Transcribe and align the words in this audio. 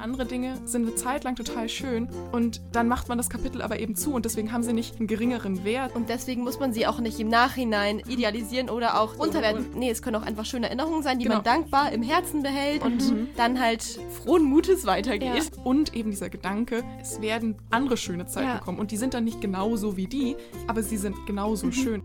andere 0.00 0.26
Dinge 0.26 0.56
sind 0.64 0.86
eine 0.86 0.94
Zeit 0.94 1.24
lang 1.24 1.36
total 1.36 1.68
schön 1.68 2.08
und 2.32 2.60
dann 2.72 2.88
macht 2.88 3.08
man 3.08 3.18
das 3.18 3.28
Kapitel 3.28 3.62
aber 3.62 3.78
eben 3.78 3.94
zu 3.94 4.14
und 4.14 4.24
deswegen 4.24 4.52
haben 4.52 4.62
sie 4.62 4.72
nicht 4.72 4.98
einen 4.98 5.06
geringeren 5.06 5.64
Wert. 5.64 5.94
Und 5.94 6.08
deswegen 6.08 6.42
muss 6.42 6.58
man 6.58 6.72
sie 6.72 6.86
auch 6.86 7.00
nicht 7.00 7.20
im 7.20 7.28
Nachhinein 7.28 8.00
idealisieren 8.00 8.70
oder 8.70 9.00
auch 9.00 9.18
unterwerten. 9.18 9.66
Nee, 9.74 9.90
es 9.90 10.02
können 10.02 10.16
auch 10.16 10.26
einfach 10.26 10.44
schöne 10.44 10.66
Erinnerungen 10.66 11.02
sein, 11.02 11.18
die 11.18 11.24
genau. 11.24 11.36
man 11.36 11.44
dankbar 11.44 11.92
im 11.92 12.02
Herzen 12.02 12.42
behält 12.42 12.82
und 12.82 13.10
mhm. 13.10 13.28
dann 13.36 13.60
halt 13.60 13.82
frohen 13.82 14.44
Mutes 14.44 14.86
weitergeht. 14.86 15.50
Ja. 15.56 15.62
Und 15.62 15.94
eben 15.94 16.10
dieser 16.10 16.30
Gedanke, 16.30 16.82
es 17.00 17.20
werden 17.20 17.56
andere 17.70 17.96
schöne 17.96 18.26
Zeiten 18.26 18.48
ja. 18.48 18.58
kommen 18.58 18.78
und 18.78 18.90
die 18.90 18.96
sind 18.96 19.14
dann 19.14 19.24
nicht 19.24 19.40
genauso 19.40 19.96
wie 19.96 20.06
die, 20.06 20.36
aber 20.66 20.82
sie 20.82 20.96
sind 20.96 21.26
genauso 21.26 21.66
mhm. 21.66 21.72
schön. 21.72 22.02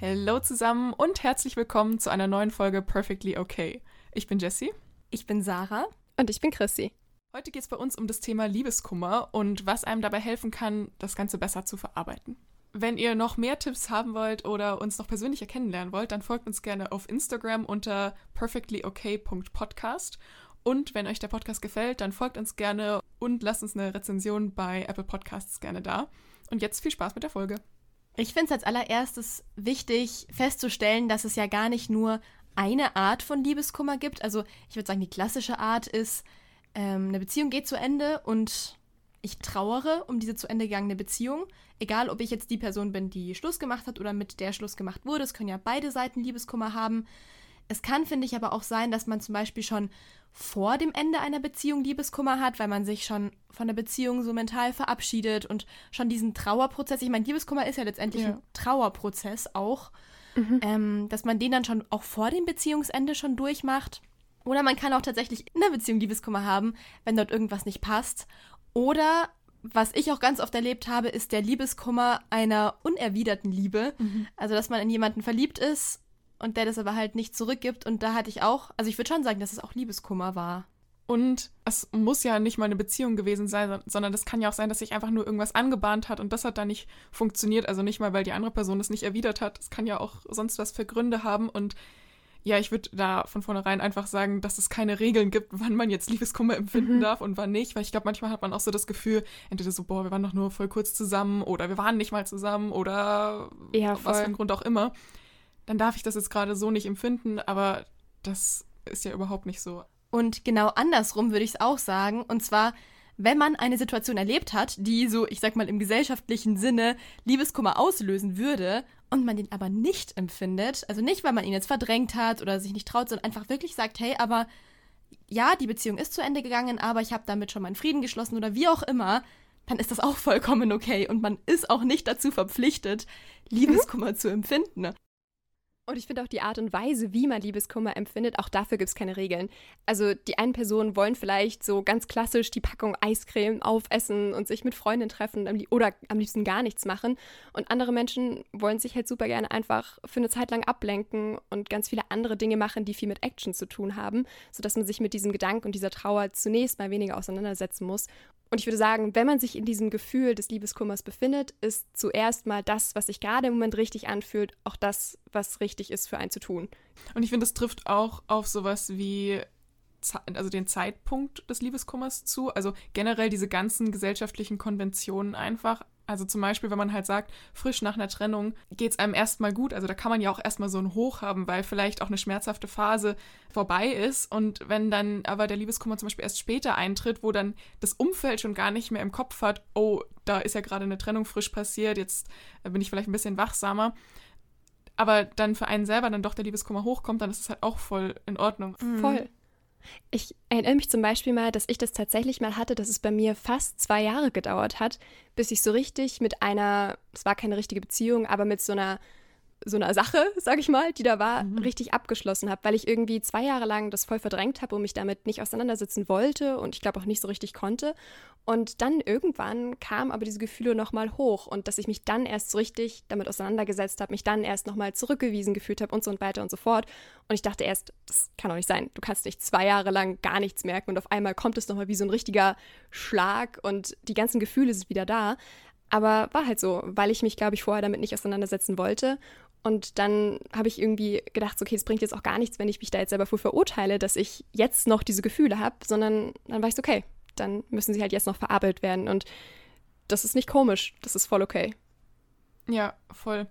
Hallo 0.00 0.40
zusammen 0.40 0.92
und 0.92 1.22
herzlich 1.22 1.56
willkommen 1.56 1.98
zu 1.98 2.10
einer 2.10 2.26
neuen 2.26 2.50
Folge 2.50 2.82
Perfectly 2.82 3.38
Okay. 3.38 3.80
Ich 4.12 4.26
bin 4.26 4.38
Jessie. 4.38 4.72
Ich 5.10 5.26
bin 5.26 5.42
Sarah. 5.42 5.86
Und 6.16 6.30
ich 6.30 6.40
bin 6.40 6.50
Chrissy. 6.50 6.92
Heute 7.34 7.50
geht 7.50 7.62
es 7.62 7.68
bei 7.68 7.76
uns 7.76 7.96
um 7.96 8.06
das 8.06 8.20
Thema 8.20 8.46
Liebeskummer 8.46 9.30
und 9.32 9.66
was 9.66 9.82
einem 9.82 10.02
dabei 10.02 10.20
helfen 10.20 10.52
kann, 10.52 10.92
das 10.98 11.16
Ganze 11.16 11.38
besser 11.38 11.64
zu 11.64 11.76
verarbeiten. 11.76 12.36
Wenn 12.72 12.96
ihr 12.98 13.14
noch 13.14 13.36
mehr 13.36 13.58
Tipps 13.58 13.90
haben 13.90 14.14
wollt 14.14 14.44
oder 14.44 14.80
uns 14.80 14.98
noch 14.98 15.08
persönlicher 15.08 15.46
kennenlernen 15.46 15.92
wollt, 15.92 16.12
dann 16.12 16.22
folgt 16.22 16.46
uns 16.46 16.62
gerne 16.62 16.92
auf 16.92 17.08
Instagram 17.08 17.64
unter 17.64 18.14
perfectlyokay.podcast. 18.34 20.18
Und 20.62 20.94
wenn 20.94 21.06
euch 21.06 21.18
der 21.18 21.28
Podcast 21.28 21.60
gefällt, 21.60 22.00
dann 22.00 22.12
folgt 22.12 22.38
uns 22.38 22.56
gerne 22.56 23.00
und 23.18 23.42
lasst 23.42 23.62
uns 23.62 23.76
eine 23.76 23.94
Rezension 23.94 24.54
bei 24.54 24.84
Apple 24.84 25.04
Podcasts 25.04 25.60
gerne 25.60 25.82
da. 25.82 26.08
Und 26.50 26.62
jetzt 26.62 26.80
viel 26.80 26.90
Spaß 26.90 27.14
mit 27.14 27.24
der 27.24 27.30
Folge. 27.30 27.56
Ich 28.16 28.32
finde 28.32 28.46
es 28.46 28.52
als 28.52 28.64
allererstes 28.64 29.44
wichtig 29.56 30.26
festzustellen, 30.32 31.08
dass 31.08 31.24
es 31.24 31.34
ja 31.34 31.48
gar 31.48 31.68
nicht 31.68 31.90
nur 31.90 32.20
eine 32.56 32.96
Art 32.96 33.22
von 33.22 33.42
Liebeskummer 33.42 33.98
gibt. 33.98 34.22
Also 34.22 34.44
ich 34.68 34.76
würde 34.76 34.86
sagen, 34.86 35.00
die 35.00 35.10
klassische 35.10 35.58
Art 35.58 35.86
ist, 35.86 36.24
ähm, 36.74 37.08
eine 37.08 37.20
Beziehung 37.20 37.50
geht 37.50 37.68
zu 37.68 37.76
Ende 37.76 38.20
und 38.24 38.78
ich 39.22 39.38
trauere 39.38 40.04
um 40.06 40.20
diese 40.20 40.34
zu 40.34 40.48
Ende 40.48 40.66
gegangene 40.66 40.96
Beziehung. 40.96 41.46
Egal, 41.78 42.10
ob 42.10 42.20
ich 42.20 42.30
jetzt 42.30 42.50
die 42.50 42.58
Person 42.58 42.92
bin, 42.92 43.10
die 43.10 43.34
Schluss 43.34 43.58
gemacht 43.58 43.86
hat 43.86 43.98
oder 43.98 44.12
mit 44.12 44.38
der 44.40 44.52
Schluss 44.52 44.76
gemacht 44.76 45.06
wurde. 45.06 45.24
Es 45.24 45.34
können 45.34 45.48
ja 45.48 45.60
beide 45.62 45.90
Seiten 45.90 46.22
Liebeskummer 46.22 46.74
haben. 46.74 47.06
Es 47.68 47.80
kann, 47.80 48.04
finde 48.04 48.26
ich, 48.26 48.36
aber 48.36 48.52
auch 48.52 48.62
sein, 48.62 48.90
dass 48.90 49.06
man 49.06 49.20
zum 49.20 49.32
Beispiel 49.32 49.62
schon 49.62 49.88
vor 50.30 50.76
dem 50.76 50.92
Ende 50.92 51.20
einer 51.20 51.40
Beziehung 51.40 51.82
Liebeskummer 51.84 52.40
hat, 52.40 52.58
weil 52.58 52.68
man 52.68 52.84
sich 52.84 53.04
schon 53.04 53.30
von 53.50 53.66
der 53.66 53.74
Beziehung 53.74 54.22
so 54.22 54.32
mental 54.32 54.72
verabschiedet 54.72 55.46
und 55.46 55.64
schon 55.90 56.08
diesen 56.08 56.34
Trauerprozess. 56.34 57.00
Ich 57.02 57.08
meine, 57.08 57.24
Liebeskummer 57.24 57.66
ist 57.66 57.76
ja 57.76 57.84
letztendlich 57.84 58.24
ja. 58.24 58.30
ein 58.30 58.42
Trauerprozess 58.52 59.54
auch. 59.54 59.90
Mhm. 60.34 60.60
Ähm, 60.62 61.08
dass 61.08 61.24
man 61.24 61.38
den 61.38 61.52
dann 61.52 61.64
schon 61.64 61.84
auch 61.90 62.02
vor 62.02 62.30
dem 62.30 62.44
Beziehungsende 62.44 63.14
schon 63.14 63.36
durchmacht. 63.36 64.02
Oder 64.44 64.62
man 64.62 64.76
kann 64.76 64.92
auch 64.92 65.02
tatsächlich 65.02 65.46
in 65.54 65.60
der 65.60 65.70
Beziehung 65.70 66.00
Liebeskummer 66.00 66.44
haben, 66.44 66.74
wenn 67.04 67.16
dort 67.16 67.30
irgendwas 67.30 67.64
nicht 67.64 67.80
passt. 67.80 68.26
Oder 68.74 69.28
was 69.62 69.92
ich 69.94 70.12
auch 70.12 70.20
ganz 70.20 70.40
oft 70.40 70.54
erlebt 70.54 70.88
habe, 70.88 71.08
ist 71.08 71.32
der 71.32 71.40
Liebeskummer 71.40 72.20
einer 72.28 72.74
unerwiderten 72.82 73.50
Liebe. 73.50 73.94
Mhm. 73.98 74.26
Also, 74.36 74.54
dass 74.54 74.68
man 74.68 74.80
in 74.80 74.90
jemanden 74.90 75.22
verliebt 75.22 75.58
ist 75.58 76.02
und 76.38 76.56
der 76.56 76.66
das 76.66 76.78
aber 76.78 76.94
halt 76.94 77.14
nicht 77.14 77.34
zurückgibt. 77.34 77.86
Und 77.86 78.02
da 78.02 78.12
hatte 78.12 78.28
ich 78.28 78.42
auch, 78.42 78.70
also 78.76 78.90
ich 78.90 78.98
würde 78.98 79.08
schon 79.08 79.24
sagen, 79.24 79.40
dass 79.40 79.52
es 79.52 79.58
auch 79.58 79.74
Liebeskummer 79.74 80.34
war. 80.34 80.66
Und 81.06 81.50
es 81.66 81.88
muss 81.92 82.22
ja 82.22 82.38
nicht 82.38 82.56
mal 82.56 82.64
eine 82.64 82.76
Beziehung 82.76 83.14
gewesen 83.14 83.46
sein, 83.46 83.80
sondern 83.84 84.12
das 84.12 84.24
kann 84.24 84.40
ja 84.40 84.48
auch 84.48 84.54
sein, 84.54 84.70
dass 84.70 84.78
sich 84.78 84.92
einfach 84.92 85.10
nur 85.10 85.26
irgendwas 85.26 85.54
angebahnt 85.54 86.08
hat 86.08 86.18
und 86.18 86.32
das 86.32 86.44
hat 86.44 86.56
dann 86.56 86.68
nicht 86.68 86.88
funktioniert. 87.10 87.68
Also 87.68 87.82
nicht 87.82 88.00
mal, 88.00 88.14
weil 88.14 88.24
die 88.24 88.32
andere 88.32 88.50
Person 88.50 88.80
es 88.80 88.88
nicht 88.88 89.02
erwidert 89.02 89.42
hat. 89.42 89.58
Es 89.58 89.68
kann 89.68 89.86
ja 89.86 90.00
auch 90.00 90.22
sonst 90.28 90.58
was 90.58 90.72
für 90.72 90.86
Gründe 90.86 91.22
haben. 91.22 91.50
Und 91.50 91.74
ja, 92.42 92.58
ich 92.58 92.70
würde 92.70 92.88
da 92.94 93.24
von 93.26 93.42
vornherein 93.42 93.82
einfach 93.82 94.06
sagen, 94.06 94.40
dass 94.40 94.56
es 94.56 94.70
keine 94.70 94.98
Regeln 94.98 95.30
gibt, 95.30 95.48
wann 95.52 95.76
man 95.76 95.90
jetzt 95.90 96.08
Liebeskummer 96.08 96.56
empfinden 96.56 96.96
mhm. 96.96 97.00
darf 97.02 97.20
und 97.20 97.36
wann 97.36 97.52
nicht. 97.52 97.74
Weil 97.74 97.82
ich 97.82 97.90
glaube, 97.90 98.06
manchmal 98.06 98.30
hat 98.30 98.40
man 98.40 98.54
auch 98.54 98.60
so 98.60 98.70
das 98.70 98.86
Gefühl, 98.86 99.24
entweder 99.50 99.72
so, 99.72 99.84
boah, 99.84 100.04
wir 100.04 100.10
waren 100.10 100.22
doch 100.22 100.32
nur 100.32 100.50
voll 100.50 100.68
kurz 100.68 100.94
zusammen 100.94 101.42
oder 101.42 101.68
wir 101.68 101.76
waren 101.76 101.98
nicht 101.98 102.12
mal 102.12 102.26
zusammen 102.26 102.72
oder 102.72 103.50
ja, 103.74 103.98
was 104.04 104.20
für 104.20 104.24
ein 104.24 104.32
Grund 104.32 104.50
auch 104.52 104.62
immer. 104.62 104.94
Dann 105.66 105.76
darf 105.76 105.96
ich 105.96 106.02
das 106.02 106.14
jetzt 106.14 106.30
gerade 106.30 106.56
so 106.56 106.70
nicht 106.70 106.86
empfinden, 106.86 107.40
aber 107.40 107.84
das 108.22 108.64
ist 108.86 109.04
ja 109.04 109.12
überhaupt 109.12 109.44
nicht 109.44 109.60
so. 109.60 109.84
Und 110.14 110.44
genau 110.44 110.68
andersrum 110.68 111.32
würde 111.32 111.44
ich 111.44 111.54
es 111.54 111.60
auch 111.60 111.78
sagen. 111.78 112.22
Und 112.22 112.40
zwar, 112.40 112.72
wenn 113.16 113.36
man 113.36 113.56
eine 113.56 113.76
Situation 113.76 114.16
erlebt 114.16 114.52
hat, 114.52 114.76
die 114.78 115.08
so, 115.08 115.26
ich 115.26 115.40
sag 115.40 115.56
mal, 115.56 115.68
im 115.68 115.80
gesellschaftlichen 115.80 116.56
Sinne 116.56 116.96
Liebeskummer 117.24 117.80
auslösen 117.80 118.38
würde 118.38 118.84
und 119.10 119.24
man 119.24 119.36
den 119.36 119.50
aber 119.50 119.68
nicht 119.68 120.16
empfindet, 120.16 120.84
also 120.88 121.02
nicht, 121.02 121.24
weil 121.24 121.32
man 121.32 121.42
ihn 121.42 121.52
jetzt 121.52 121.66
verdrängt 121.66 122.14
hat 122.14 122.40
oder 122.40 122.60
sich 122.60 122.72
nicht 122.72 122.86
traut, 122.86 123.08
sondern 123.08 123.24
einfach 123.24 123.48
wirklich 123.48 123.74
sagt, 123.74 123.98
hey, 123.98 124.14
aber 124.16 124.46
ja, 125.28 125.56
die 125.56 125.66
Beziehung 125.66 125.98
ist 125.98 126.14
zu 126.14 126.22
Ende 126.22 126.44
gegangen, 126.44 126.78
aber 126.78 127.00
ich 127.00 127.12
habe 127.12 127.24
damit 127.26 127.50
schon 127.50 127.62
meinen 127.62 127.74
Frieden 127.74 128.00
geschlossen 128.00 128.36
oder 128.36 128.54
wie 128.54 128.68
auch 128.68 128.84
immer, 128.84 129.24
dann 129.66 129.80
ist 129.80 129.90
das 129.90 129.98
auch 129.98 130.16
vollkommen 130.16 130.70
okay 130.70 131.08
und 131.08 131.22
man 131.22 131.38
ist 131.46 131.70
auch 131.70 131.82
nicht 131.82 132.06
dazu 132.06 132.30
verpflichtet, 132.30 133.08
Liebeskummer 133.48 134.10
mhm. 134.10 134.16
zu 134.16 134.28
empfinden. 134.28 134.94
Und 135.86 135.98
ich 135.98 136.06
finde 136.06 136.22
auch 136.22 136.28
die 136.28 136.40
Art 136.40 136.58
und 136.58 136.72
Weise, 136.72 137.12
wie 137.12 137.26
man 137.26 137.42
Liebeskummer 137.42 137.94
empfindet, 137.94 138.38
auch 138.38 138.48
dafür 138.48 138.78
gibt 138.78 138.88
es 138.88 138.94
keine 138.94 139.18
Regeln. 139.18 139.50
Also 139.84 140.14
die 140.14 140.38
einen 140.38 140.54
Personen 140.54 140.96
wollen 140.96 141.14
vielleicht 141.14 141.62
so 141.62 141.82
ganz 141.82 142.08
klassisch 142.08 142.50
die 142.50 142.62
Packung 142.62 142.96
Eiscreme 143.02 143.60
aufessen 143.60 144.32
und 144.32 144.48
sich 144.48 144.64
mit 144.64 144.74
Freunden 144.74 145.10
treffen 145.10 145.46
oder 145.68 145.92
am 146.08 146.18
liebsten 146.18 146.42
gar 146.42 146.62
nichts 146.62 146.86
machen. 146.86 147.18
Und 147.52 147.70
andere 147.70 147.92
Menschen 147.92 148.44
wollen 148.52 148.78
sich 148.78 148.94
halt 148.94 149.06
super 149.06 149.26
gerne 149.26 149.50
einfach 149.50 149.98
für 150.06 150.20
eine 150.20 150.30
Zeit 150.30 150.50
lang 150.50 150.64
ablenken 150.64 151.38
und 151.50 151.68
ganz 151.68 151.90
viele 151.90 152.02
andere 152.08 152.38
Dinge 152.38 152.56
machen, 152.56 152.86
die 152.86 152.94
viel 152.94 153.08
mit 153.08 153.22
Action 153.22 153.52
zu 153.52 153.66
tun 153.66 153.94
haben, 153.94 154.24
sodass 154.52 154.76
man 154.76 154.86
sich 154.86 155.00
mit 155.00 155.12
diesem 155.12 155.32
Gedanken 155.32 155.66
und 155.66 155.74
dieser 155.74 155.90
Trauer 155.90 156.32
zunächst 156.32 156.78
mal 156.78 156.90
weniger 156.90 157.18
auseinandersetzen 157.18 157.84
muss 157.84 158.06
und 158.54 158.60
ich 158.60 158.66
würde 158.68 158.76
sagen, 158.76 159.16
wenn 159.16 159.26
man 159.26 159.40
sich 159.40 159.56
in 159.56 159.64
diesem 159.64 159.90
Gefühl 159.90 160.36
des 160.36 160.48
Liebeskummers 160.48 161.02
befindet, 161.02 161.54
ist 161.60 161.88
zuerst 161.92 162.46
mal 162.46 162.62
das, 162.62 162.94
was 162.94 163.06
sich 163.06 163.18
gerade 163.18 163.48
im 163.48 163.54
Moment 163.54 163.76
richtig 163.76 164.06
anfühlt, 164.06 164.52
auch 164.62 164.76
das, 164.76 165.18
was 165.32 165.58
richtig 165.58 165.90
ist 165.90 166.08
für 166.08 166.18
einen 166.18 166.30
zu 166.30 166.38
tun. 166.38 166.68
Und 167.16 167.24
ich 167.24 167.30
finde, 167.30 167.42
es 167.42 167.54
trifft 167.54 167.88
auch 167.88 168.22
auf 168.28 168.46
sowas 168.46 168.90
wie 168.90 169.40
also 170.34 170.50
den 170.50 170.68
Zeitpunkt 170.68 171.50
des 171.50 171.62
Liebeskummers 171.62 172.24
zu, 172.24 172.54
also 172.54 172.74
generell 172.92 173.28
diese 173.28 173.48
ganzen 173.48 173.90
gesellschaftlichen 173.90 174.56
Konventionen 174.56 175.34
einfach. 175.34 175.84
Also 176.06 176.24
zum 176.24 176.40
Beispiel, 176.40 176.70
wenn 176.70 176.78
man 176.78 176.92
halt 176.92 177.06
sagt, 177.06 177.32
frisch 177.52 177.82
nach 177.82 177.94
einer 177.94 178.08
Trennung 178.08 178.54
geht 178.70 178.92
es 178.92 178.98
einem 178.98 179.14
erstmal 179.14 179.52
gut. 179.52 179.72
Also 179.72 179.86
da 179.86 179.94
kann 179.94 180.10
man 180.10 180.20
ja 180.20 180.30
auch 180.30 180.40
erstmal 180.42 180.68
so 180.68 180.78
ein 180.78 180.94
Hoch 180.94 181.22
haben, 181.22 181.46
weil 181.46 181.62
vielleicht 181.62 182.02
auch 182.02 182.08
eine 182.08 182.18
schmerzhafte 182.18 182.68
Phase 182.68 183.16
vorbei 183.52 183.88
ist. 183.88 184.30
Und 184.30 184.60
wenn 184.68 184.90
dann 184.90 185.22
aber 185.24 185.46
der 185.46 185.56
Liebeskummer 185.56 185.96
zum 185.96 186.06
Beispiel 186.06 186.24
erst 186.24 186.38
später 186.38 186.76
eintritt, 186.76 187.22
wo 187.22 187.32
dann 187.32 187.54
das 187.80 187.94
Umfeld 187.94 188.40
schon 188.40 188.54
gar 188.54 188.70
nicht 188.70 188.90
mehr 188.90 189.02
im 189.02 189.12
Kopf 189.12 189.40
hat, 189.42 189.62
oh, 189.74 190.02
da 190.24 190.40
ist 190.40 190.54
ja 190.54 190.60
gerade 190.60 190.84
eine 190.84 190.98
Trennung 190.98 191.24
frisch 191.24 191.48
passiert, 191.48 191.96
jetzt 191.96 192.28
bin 192.62 192.80
ich 192.80 192.90
vielleicht 192.90 193.08
ein 193.08 193.12
bisschen 193.12 193.36
wachsamer. 193.36 193.94
Aber 194.96 195.24
dann 195.24 195.54
für 195.54 195.68
einen 195.68 195.86
selber 195.86 196.10
dann 196.10 196.22
doch 196.22 196.34
der 196.34 196.44
Liebeskummer 196.44 196.84
hochkommt, 196.84 197.20
dann 197.20 197.30
ist 197.30 197.40
es 197.40 197.48
halt 197.48 197.62
auch 197.62 197.78
voll 197.78 198.14
in 198.26 198.36
Ordnung. 198.36 198.76
Voll. 199.00 199.28
Ich 200.10 200.34
erinnere 200.48 200.74
mich 200.74 200.90
zum 200.90 201.02
Beispiel 201.02 201.32
mal, 201.32 201.52
dass 201.52 201.64
ich 201.68 201.78
das 201.78 201.92
tatsächlich 201.92 202.40
mal 202.40 202.56
hatte, 202.56 202.74
dass 202.74 202.88
es 202.88 202.98
bei 202.98 203.10
mir 203.10 203.34
fast 203.34 203.80
zwei 203.80 204.02
Jahre 204.02 204.30
gedauert 204.30 204.80
hat, 204.80 204.98
bis 205.36 205.50
ich 205.50 205.62
so 205.62 205.72
richtig 205.72 206.20
mit 206.20 206.42
einer, 206.42 206.98
es 207.12 207.24
war 207.24 207.34
keine 207.34 207.56
richtige 207.56 207.80
Beziehung, 207.80 208.26
aber 208.26 208.44
mit 208.44 208.60
so 208.60 208.72
einer 208.72 209.00
so 209.64 209.76
einer 209.76 209.94
Sache, 209.94 210.18
sag 210.36 210.58
ich 210.58 210.68
mal, 210.68 210.92
die 210.92 211.02
da 211.02 211.18
war, 211.18 211.44
mhm. 211.44 211.58
richtig 211.58 211.94
abgeschlossen 211.94 212.50
habe, 212.50 212.62
weil 212.64 212.74
ich 212.74 212.86
irgendwie 212.88 213.20
zwei 213.20 213.42
Jahre 213.42 213.64
lang 213.64 213.90
das 213.90 214.04
voll 214.04 214.18
verdrängt 214.18 214.62
habe 214.62 214.76
und 214.76 214.82
mich 214.82 214.94
damit 214.94 215.26
nicht 215.26 215.42
auseinandersetzen 215.42 216.08
wollte 216.08 216.58
und 216.58 216.74
ich 216.74 216.80
glaube 216.80 217.00
auch 217.00 217.04
nicht 217.04 217.20
so 217.20 217.28
richtig 217.28 217.54
konnte. 217.54 217.94
Und 218.46 218.82
dann 218.82 219.00
irgendwann 219.00 219.80
kamen 219.80 220.12
aber 220.12 220.26
diese 220.26 220.38
Gefühle 220.38 220.74
nochmal 220.74 221.16
hoch 221.16 221.46
und 221.46 221.66
dass 221.66 221.78
ich 221.78 221.86
mich 221.86 222.04
dann 222.04 222.26
erst 222.26 222.50
so 222.50 222.58
richtig 222.58 223.04
damit 223.08 223.26
auseinandergesetzt 223.26 224.02
habe, 224.02 224.12
mich 224.12 224.22
dann 224.22 224.44
erst 224.44 224.66
nochmal 224.66 224.92
zurückgewiesen 224.92 225.54
gefühlt 225.54 225.80
habe 225.80 225.94
und 225.94 226.04
so 226.04 226.10
und 226.10 226.20
weiter 226.20 226.42
und 226.42 226.50
so 226.50 226.58
fort. 226.58 226.84
Und 227.28 227.34
ich 227.34 227.42
dachte 227.42 227.64
erst, 227.64 227.94
das 228.04 228.30
kann 228.36 228.50
doch 228.50 228.56
nicht 228.56 228.68
sein. 228.68 228.90
Du 228.92 229.00
kannst 229.00 229.24
nicht 229.24 229.42
zwei 229.42 229.64
Jahre 229.64 229.90
lang 229.90 230.18
gar 230.20 230.40
nichts 230.40 230.64
merken 230.64 230.90
und 230.90 230.98
auf 230.98 231.10
einmal 231.10 231.34
kommt 231.34 231.56
es 231.56 231.68
nochmal 231.68 231.88
wie 231.88 231.94
so 231.94 232.04
ein 232.04 232.10
richtiger 232.10 232.56
Schlag 232.90 233.58
und 233.62 233.96
die 234.02 234.14
ganzen 234.14 234.40
Gefühle 234.40 234.74
sind 234.74 234.90
wieder 234.90 235.06
da. 235.06 235.38
Aber 235.90 236.28
war 236.32 236.46
halt 236.46 236.58
so, 236.58 236.82
weil 236.84 237.10
ich 237.10 237.22
mich, 237.22 237.36
glaube 237.36 237.54
ich, 237.54 237.62
vorher 237.62 237.82
damit 237.82 238.00
nicht 238.00 238.14
auseinandersetzen 238.14 238.78
wollte. 238.78 239.18
Und 239.64 239.98
dann 239.98 240.38
habe 240.54 240.68
ich 240.68 240.80
irgendwie 240.80 241.22
gedacht, 241.32 241.60
okay, 241.60 241.74
es 241.74 241.84
bringt 241.84 242.02
jetzt 242.02 242.14
auch 242.14 242.22
gar 242.22 242.38
nichts, 242.38 242.58
wenn 242.58 242.68
ich 242.68 242.80
mich 242.80 242.90
da 242.90 242.98
jetzt 242.98 243.10
selber 243.10 243.24
für 243.24 243.38
verurteile, 243.38 243.98
dass 243.98 244.14
ich 244.14 244.44
jetzt 244.52 244.86
noch 244.86 245.02
diese 245.02 245.22
Gefühle 245.22 245.58
habe, 245.58 245.76
sondern 245.86 246.34
dann 246.46 246.60
war 246.60 246.68
ich 246.68 246.74
so, 246.74 246.80
okay, 246.80 247.02
dann 247.34 247.64
müssen 247.70 247.94
sie 247.94 248.02
halt 248.02 248.12
jetzt 248.12 248.26
noch 248.26 248.36
verarbeitet 248.36 248.82
werden. 248.82 249.08
Und 249.08 249.24
das 250.06 250.24
ist 250.24 250.34
nicht 250.34 250.48
komisch, 250.48 250.94
das 251.00 251.16
ist 251.16 251.24
voll 251.26 251.40
okay. 251.40 251.74
Ja, 252.68 252.94
voll. 253.10 253.46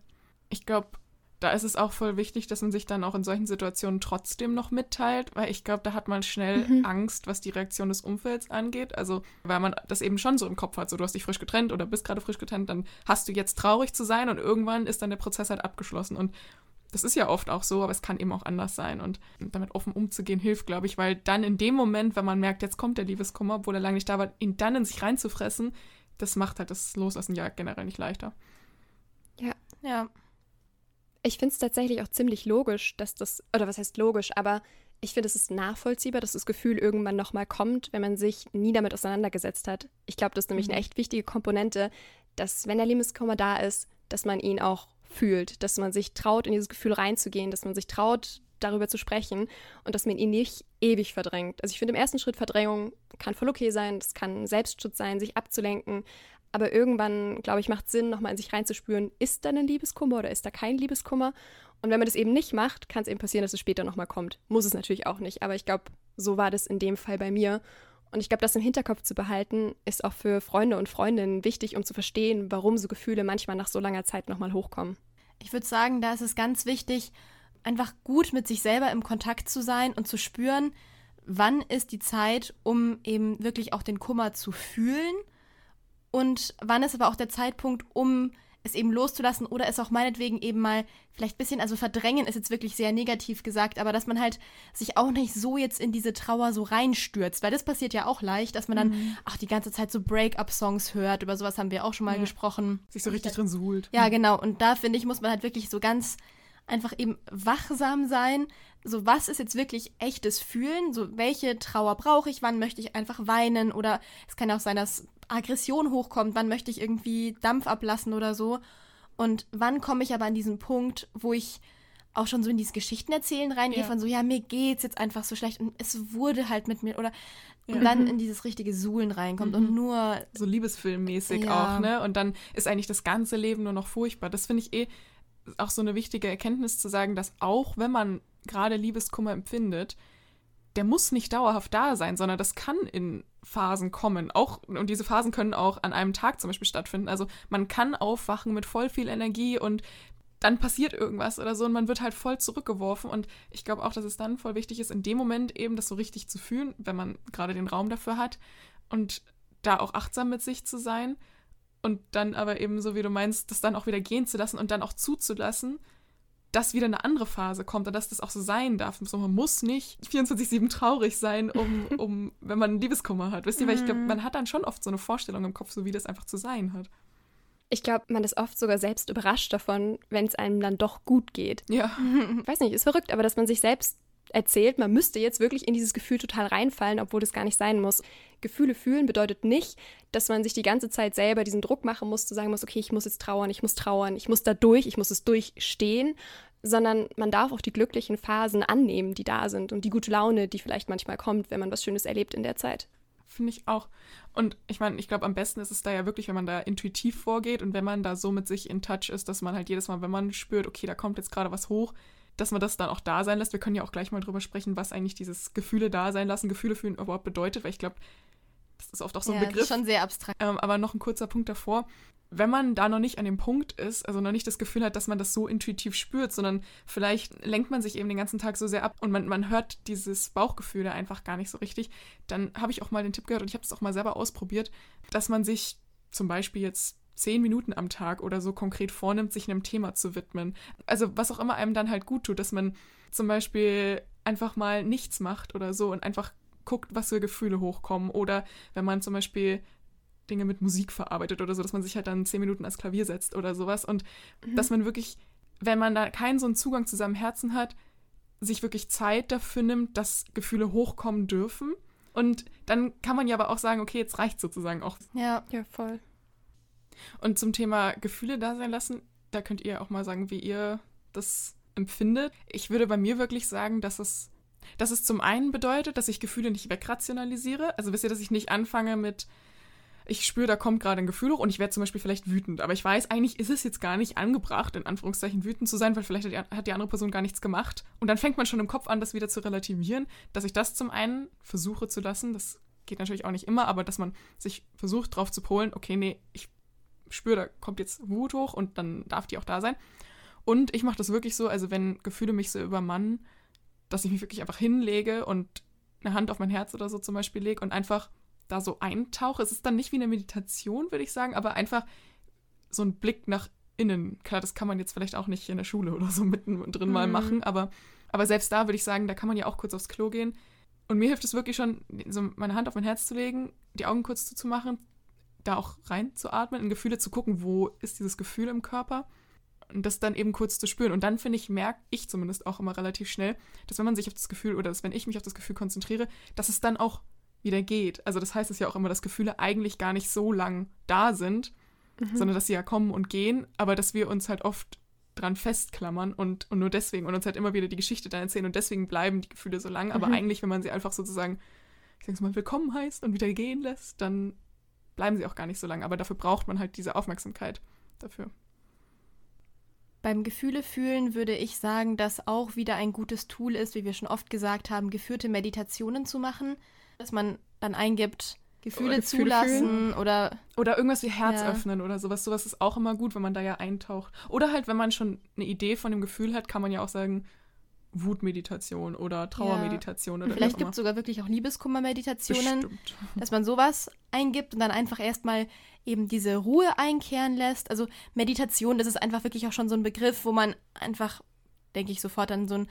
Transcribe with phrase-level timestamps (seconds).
[0.50, 0.88] Ich glaube,
[1.44, 4.54] da ist es auch voll wichtig, dass man sich dann auch in solchen Situationen trotzdem
[4.54, 6.86] noch mitteilt, weil ich glaube, da hat man schnell mhm.
[6.86, 8.98] Angst, was die Reaktion des Umfelds angeht.
[8.98, 11.40] Also, weil man das eben schon so im Kopf hat, so du hast dich frisch
[11.40, 14.88] getrennt oder bist gerade frisch getrennt, dann hast du jetzt traurig zu sein und irgendwann
[14.88, 16.16] ist dann der Prozess halt abgeschlossen.
[16.16, 16.34] Und
[16.94, 19.02] das ist ja oft auch so, aber es kann eben auch anders sein.
[19.02, 22.62] Und damit offen umzugehen hilft, glaube ich, weil dann in dem Moment, wenn man merkt,
[22.62, 25.74] jetzt kommt der Liebeskummer, obwohl er lange nicht da war, ihn dann in sich reinzufressen,
[26.20, 28.32] das macht halt das Loslassen ja generell nicht leichter.
[29.42, 29.52] Ja.
[29.82, 30.08] Ja.
[31.24, 34.62] Ich finde es tatsächlich auch ziemlich logisch, dass das, oder was heißt logisch, aber
[35.00, 38.74] ich finde, es ist nachvollziehbar, dass das Gefühl irgendwann nochmal kommt, wenn man sich nie
[38.74, 39.90] damit auseinandergesetzt hat.
[40.06, 40.74] Ich glaube, das ist nämlich mhm.
[40.74, 41.92] eine echt wichtige Komponente,
[42.36, 46.48] dass, wenn der Liebeskummer da ist, dass man ihn auch fühlt, dass man sich traut,
[46.48, 49.48] in dieses Gefühl reinzugehen, dass man sich traut, darüber zu sprechen
[49.84, 51.62] und dass man ihn nicht ewig verdrängt.
[51.62, 55.20] Also ich finde im ersten Schritt Verdrängung kann voll okay sein, das kann Selbstschutz sein,
[55.20, 56.04] sich abzulenken,
[56.54, 60.30] aber irgendwann, glaube ich, macht Sinn, nochmal in sich reinzuspüren, ist da ein Liebeskummer oder
[60.30, 61.34] ist da kein Liebeskummer?
[61.82, 64.06] Und wenn man das eben nicht macht, kann es eben passieren, dass es später nochmal
[64.06, 64.38] kommt.
[64.50, 65.86] Muss es natürlich auch nicht, aber ich glaube,
[66.16, 67.60] so war das in dem Fall bei mir.
[68.12, 71.76] Und ich glaube, das im Hinterkopf zu behalten, ist auch für Freunde und Freundinnen wichtig,
[71.76, 74.96] um zu verstehen, warum so Gefühle manchmal nach so langer Zeit nochmal hochkommen.
[75.42, 77.12] Ich würde sagen, da ist es ganz wichtig,
[77.64, 80.72] einfach gut mit sich selber im Kontakt zu sein und zu spüren,
[81.26, 85.16] wann ist die Zeit, um eben wirklich auch den Kummer zu fühlen
[86.14, 88.30] und wann ist aber auch der Zeitpunkt, um
[88.64, 92.36] es eben loszulassen oder es auch meinetwegen eben mal vielleicht ein bisschen, also verdrängen ist
[92.36, 94.38] jetzt wirklich sehr negativ gesagt, aber dass man halt
[94.74, 98.22] sich auch nicht so jetzt in diese Trauer so reinstürzt, weil das passiert ja auch
[98.22, 99.18] leicht, dass man dann mhm.
[99.26, 102.22] auch die ganze Zeit so Break-up-Songs hört, über sowas haben wir auch schon mal ja.
[102.22, 102.80] gesprochen.
[102.90, 103.90] Sich so richtig drin suhlt.
[103.92, 106.18] Ja, genau, und da finde ich, muss man halt wirklich so ganz
[106.68, 108.48] einfach eben wachsam sein.
[108.84, 110.94] So, was ist jetzt wirklich echtes Fühlen?
[110.94, 112.42] So, welche Trauer brauche ich?
[112.42, 113.72] Wann möchte ich einfach weinen?
[113.72, 118.36] Oder es kann auch sein, dass Aggression hochkommt, wann möchte ich irgendwie Dampf ablassen oder
[118.36, 118.60] so.
[119.16, 121.60] Und wann komme ich aber an diesen Punkt, wo ich
[122.14, 123.86] auch schon so in dieses Geschichtenerzählen reingehe, ja.
[123.86, 127.00] von so, ja, mir geht's jetzt einfach so schlecht und es wurde halt mit mir
[127.00, 127.12] oder
[127.66, 127.76] ja.
[127.76, 128.08] und dann mhm.
[128.08, 129.58] in dieses richtige Suhlen reinkommt mhm.
[129.58, 130.18] und nur.
[130.34, 131.78] So liebesfilmmäßig ja.
[131.78, 132.02] auch, ne?
[132.02, 134.30] Und dann ist eigentlich das ganze Leben nur noch furchtbar.
[134.30, 134.88] Das finde ich eh
[135.58, 139.96] auch so eine wichtige Erkenntnis zu sagen, dass auch wenn man gerade Liebeskummer empfindet,
[140.76, 144.32] der muss nicht dauerhaft da sein, sondern das kann in Phasen kommen.
[144.32, 147.10] Auch, und diese Phasen können auch an einem Tag zum Beispiel stattfinden.
[147.10, 149.84] Also man kann aufwachen mit voll viel Energie und
[150.40, 153.10] dann passiert irgendwas oder so und man wird halt voll zurückgeworfen.
[153.10, 155.88] Und ich glaube auch, dass es dann voll wichtig ist, in dem Moment eben das
[155.88, 158.40] so richtig zu fühlen, wenn man gerade den Raum dafür hat
[158.90, 159.22] und
[159.62, 161.18] da auch achtsam mit sich zu sein
[161.84, 164.58] und dann aber eben, so wie du meinst, das dann auch wieder gehen zu lassen
[164.58, 165.80] und dann auch zuzulassen
[166.54, 169.00] dass wieder eine andere Phase kommt und dass das auch so sein darf.
[169.02, 173.48] So, man muss nicht 24-7 traurig sein, um, um, wenn man einen Liebeskummer hat.
[173.48, 174.08] Wisst ihr, weil ich glaube, mhm.
[174.08, 176.38] man hat dann schon oft so eine Vorstellung im Kopf, so wie das einfach zu
[176.38, 176.90] sein hat.
[177.70, 181.34] Ich glaube, man ist oft sogar selbst überrascht davon, wenn es einem dann doch gut
[181.34, 181.64] geht.
[181.70, 181.98] Ja.
[182.46, 183.98] Weiß nicht, ist verrückt, aber dass man sich selbst
[184.34, 187.80] erzählt, man müsste jetzt wirklich in dieses Gefühl total reinfallen, obwohl das gar nicht sein
[187.80, 188.02] muss.
[188.42, 189.78] Gefühle fühlen bedeutet nicht,
[190.12, 192.80] dass man sich die ganze Zeit selber diesen Druck machen muss, zu sagen muss, okay,
[192.80, 196.16] ich muss jetzt trauern, ich muss trauern, ich muss da durch, ich muss es durchstehen,
[196.64, 200.48] sondern man darf auch die glücklichen Phasen annehmen, die da sind und die gute Laune,
[200.48, 202.88] die vielleicht manchmal kommt, wenn man was Schönes erlebt in der Zeit.
[203.28, 203.90] Finde ich auch.
[204.34, 206.60] Und ich meine, ich glaube, am besten ist es da ja wirklich, wenn man da
[206.60, 209.70] intuitiv vorgeht und wenn man da so mit sich in Touch ist, dass man halt
[209.70, 211.94] jedes Mal, wenn man spürt, okay, da kommt jetzt gerade was hoch,
[212.38, 213.54] dass man das dann auch da sein lässt.
[213.54, 216.50] Wir können ja auch gleich mal drüber sprechen, was eigentlich dieses Gefühle da sein lassen,
[216.50, 217.96] Gefühle fühlen überhaupt bedeutet, weil ich glaube,
[218.78, 219.68] das ist oft auch so ein ja, Begriff.
[219.68, 220.38] Das ist schon sehr abstrakt.
[220.42, 221.86] Ähm, aber noch ein kurzer Punkt davor
[222.38, 224.96] wenn man da noch nicht an dem Punkt ist, also noch nicht das Gefühl hat,
[224.96, 228.58] dass man das so intuitiv spürt, sondern vielleicht lenkt man sich eben den ganzen Tag
[228.58, 231.90] so sehr ab und man, man hört dieses Bauchgefühl da einfach gar nicht so richtig,
[232.28, 234.18] dann habe ich auch mal den Tipp gehört und ich habe das auch mal selber
[234.18, 234.72] ausprobiert,
[235.12, 235.78] dass man sich
[236.12, 240.16] zum Beispiel jetzt zehn Minuten am Tag oder so konkret vornimmt, sich einem Thema zu
[240.16, 240.56] widmen.
[240.86, 242.76] Also was auch immer einem dann halt gut tut, dass man
[243.12, 246.34] zum Beispiel einfach mal nichts macht oder so und einfach
[246.66, 248.10] guckt, was für Gefühle hochkommen.
[248.10, 249.62] Oder wenn man zum Beispiel
[250.30, 253.06] Dinge mit Musik verarbeitet oder so, dass man sich halt dann zehn Minuten ans Klavier
[253.06, 253.86] setzt oder sowas.
[253.86, 254.04] Und
[254.46, 254.56] mhm.
[254.56, 255.18] dass man wirklich,
[255.60, 257.76] wenn man da keinen so einen Zugang zu seinem Herzen hat,
[258.40, 261.74] sich wirklich Zeit dafür nimmt, dass Gefühle hochkommen dürfen.
[262.14, 264.98] Und dann kann man ja aber auch sagen, okay, jetzt reicht sozusagen auch.
[265.14, 266.00] Ja, ja, voll.
[267.20, 270.80] Und zum Thema Gefühle da sein lassen, da könnt ihr auch mal sagen, wie ihr
[271.12, 272.32] das empfindet.
[272.48, 274.30] Ich würde bei mir wirklich sagen, dass es,
[274.78, 277.78] dass es zum einen bedeutet, dass ich Gefühle nicht wegrationalisiere.
[277.78, 279.28] Also wisst ihr, dass ich nicht anfange mit,
[280.06, 282.62] ich spüre, da kommt gerade ein Gefühl hoch und ich werde zum Beispiel vielleicht wütend.
[282.62, 285.96] Aber ich weiß, eigentlich ist es jetzt gar nicht angebracht, in Anführungszeichen wütend zu sein,
[285.96, 287.84] weil vielleicht hat die, andere Person gar nichts gemacht.
[288.00, 290.76] Und dann fängt man schon im Kopf an, das wieder zu relativieren, dass ich das
[290.76, 292.34] zum einen versuche zu lassen.
[292.34, 295.96] Das geht natürlich auch nicht immer, aber dass man sich versucht, drauf zu polen, okay,
[295.96, 296.50] nee, ich
[297.14, 299.76] spüre, da kommt jetzt Wut hoch und dann darf die auch da sein.
[300.46, 303.26] Und ich mache das wirklich so, also wenn Gefühle mich so übermannen,
[303.90, 305.64] dass ich mich wirklich einfach hinlege und
[306.04, 308.10] eine Hand auf mein Herz oder so zum Beispiel lege und einfach
[308.48, 309.42] da so eintauche.
[309.42, 311.86] Es ist dann nicht wie eine Meditation, würde ich sagen, aber einfach
[312.70, 314.20] so ein Blick nach innen.
[314.24, 316.94] Klar, das kann man jetzt vielleicht auch nicht in der Schule oder so mittendrin mhm.
[316.94, 317.70] mal machen, aber,
[318.10, 320.36] aber selbst da würde ich sagen, da kann man ja auch kurz aufs Klo gehen.
[320.90, 323.86] Und mir hilft es wirklich schon, so meine Hand auf mein Herz zu legen, die
[323.86, 324.78] Augen kurz zuzumachen,
[325.44, 329.08] da auch reinzuatmen, in Gefühle zu gucken, wo ist dieses Gefühl im Körper
[329.74, 330.92] und das dann eben kurz zu spüren.
[330.92, 333.36] Und dann, finde ich, merke ich zumindest auch immer relativ schnell,
[333.68, 335.56] dass wenn man sich auf das Gefühl oder dass wenn ich mich auf das Gefühl
[335.56, 337.02] konzentriere, dass es dann auch
[337.42, 338.06] wieder geht.
[338.08, 341.14] Also das heißt es ja auch immer, dass Gefühle eigentlich gar nicht so lang da
[341.14, 341.54] sind,
[342.00, 342.16] mhm.
[342.16, 344.80] sondern dass sie ja kommen und gehen, aber dass wir uns halt oft
[345.16, 348.46] dran festklammern und, und nur deswegen und uns halt immer wieder die Geschichte dann erzählen
[348.46, 349.92] und deswegen bleiben die Gefühle so lang.
[349.92, 350.14] Aber mhm.
[350.14, 351.40] eigentlich, wenn man sie einfach sozusagen,
[352.00, 354.34] ich sag's mal, willkommen heißt und wieder gehen lässt, dann
[354.96, 355.84] bleiben sie auch gar nicht so lang.
[355.84, 357.62] Aber dafür braucht man halt diese Aufmerksamkeit
[358.00, 358.30] dafür.
[360.02, 363.94] Beim Gefühle fühlen würde ich sagen, dass auch wieder ein gutes Tool ist, wie wir
[363.94, 366.58] schon oft gesagt haben, geführte Meditationen zu machen,
[366.98, 369.94] dass man dann eingibt, Gefühle, Gefühle zulassen fühlen.
[369.94, 371.50] oder oder irgendwas wie Herz ja.
[371.50, 372.24] öffnen oder sowas.
[372.24, 374.14] Sowas ist auch immer gut, wenn man da ja eintaucht.
[374.30, 376.90] Oder halt, wenn man schon eine Idee von dem Gefühl hat, kann man ja auch
[376.90, 377.26] sagen,
[377.94, 380.26] Wutmeditation oder Trauermeditation ja.
[380.26, 382.80] oder Vielleicht gibt es sogar wirklich auch Liebeskummermeditationen,
[383.16, 385.48] dass man sowas eingibt und dann einfach erstmal
[385.86, 387.70] eben diese Ruhe einkehren lässt.
[387.70, 391.22] Also Meditation, das ist einfach wirklich auch schon so ein Begriff, wo man einfach,
[391.76, 392.68] denke ich, sofort an so ein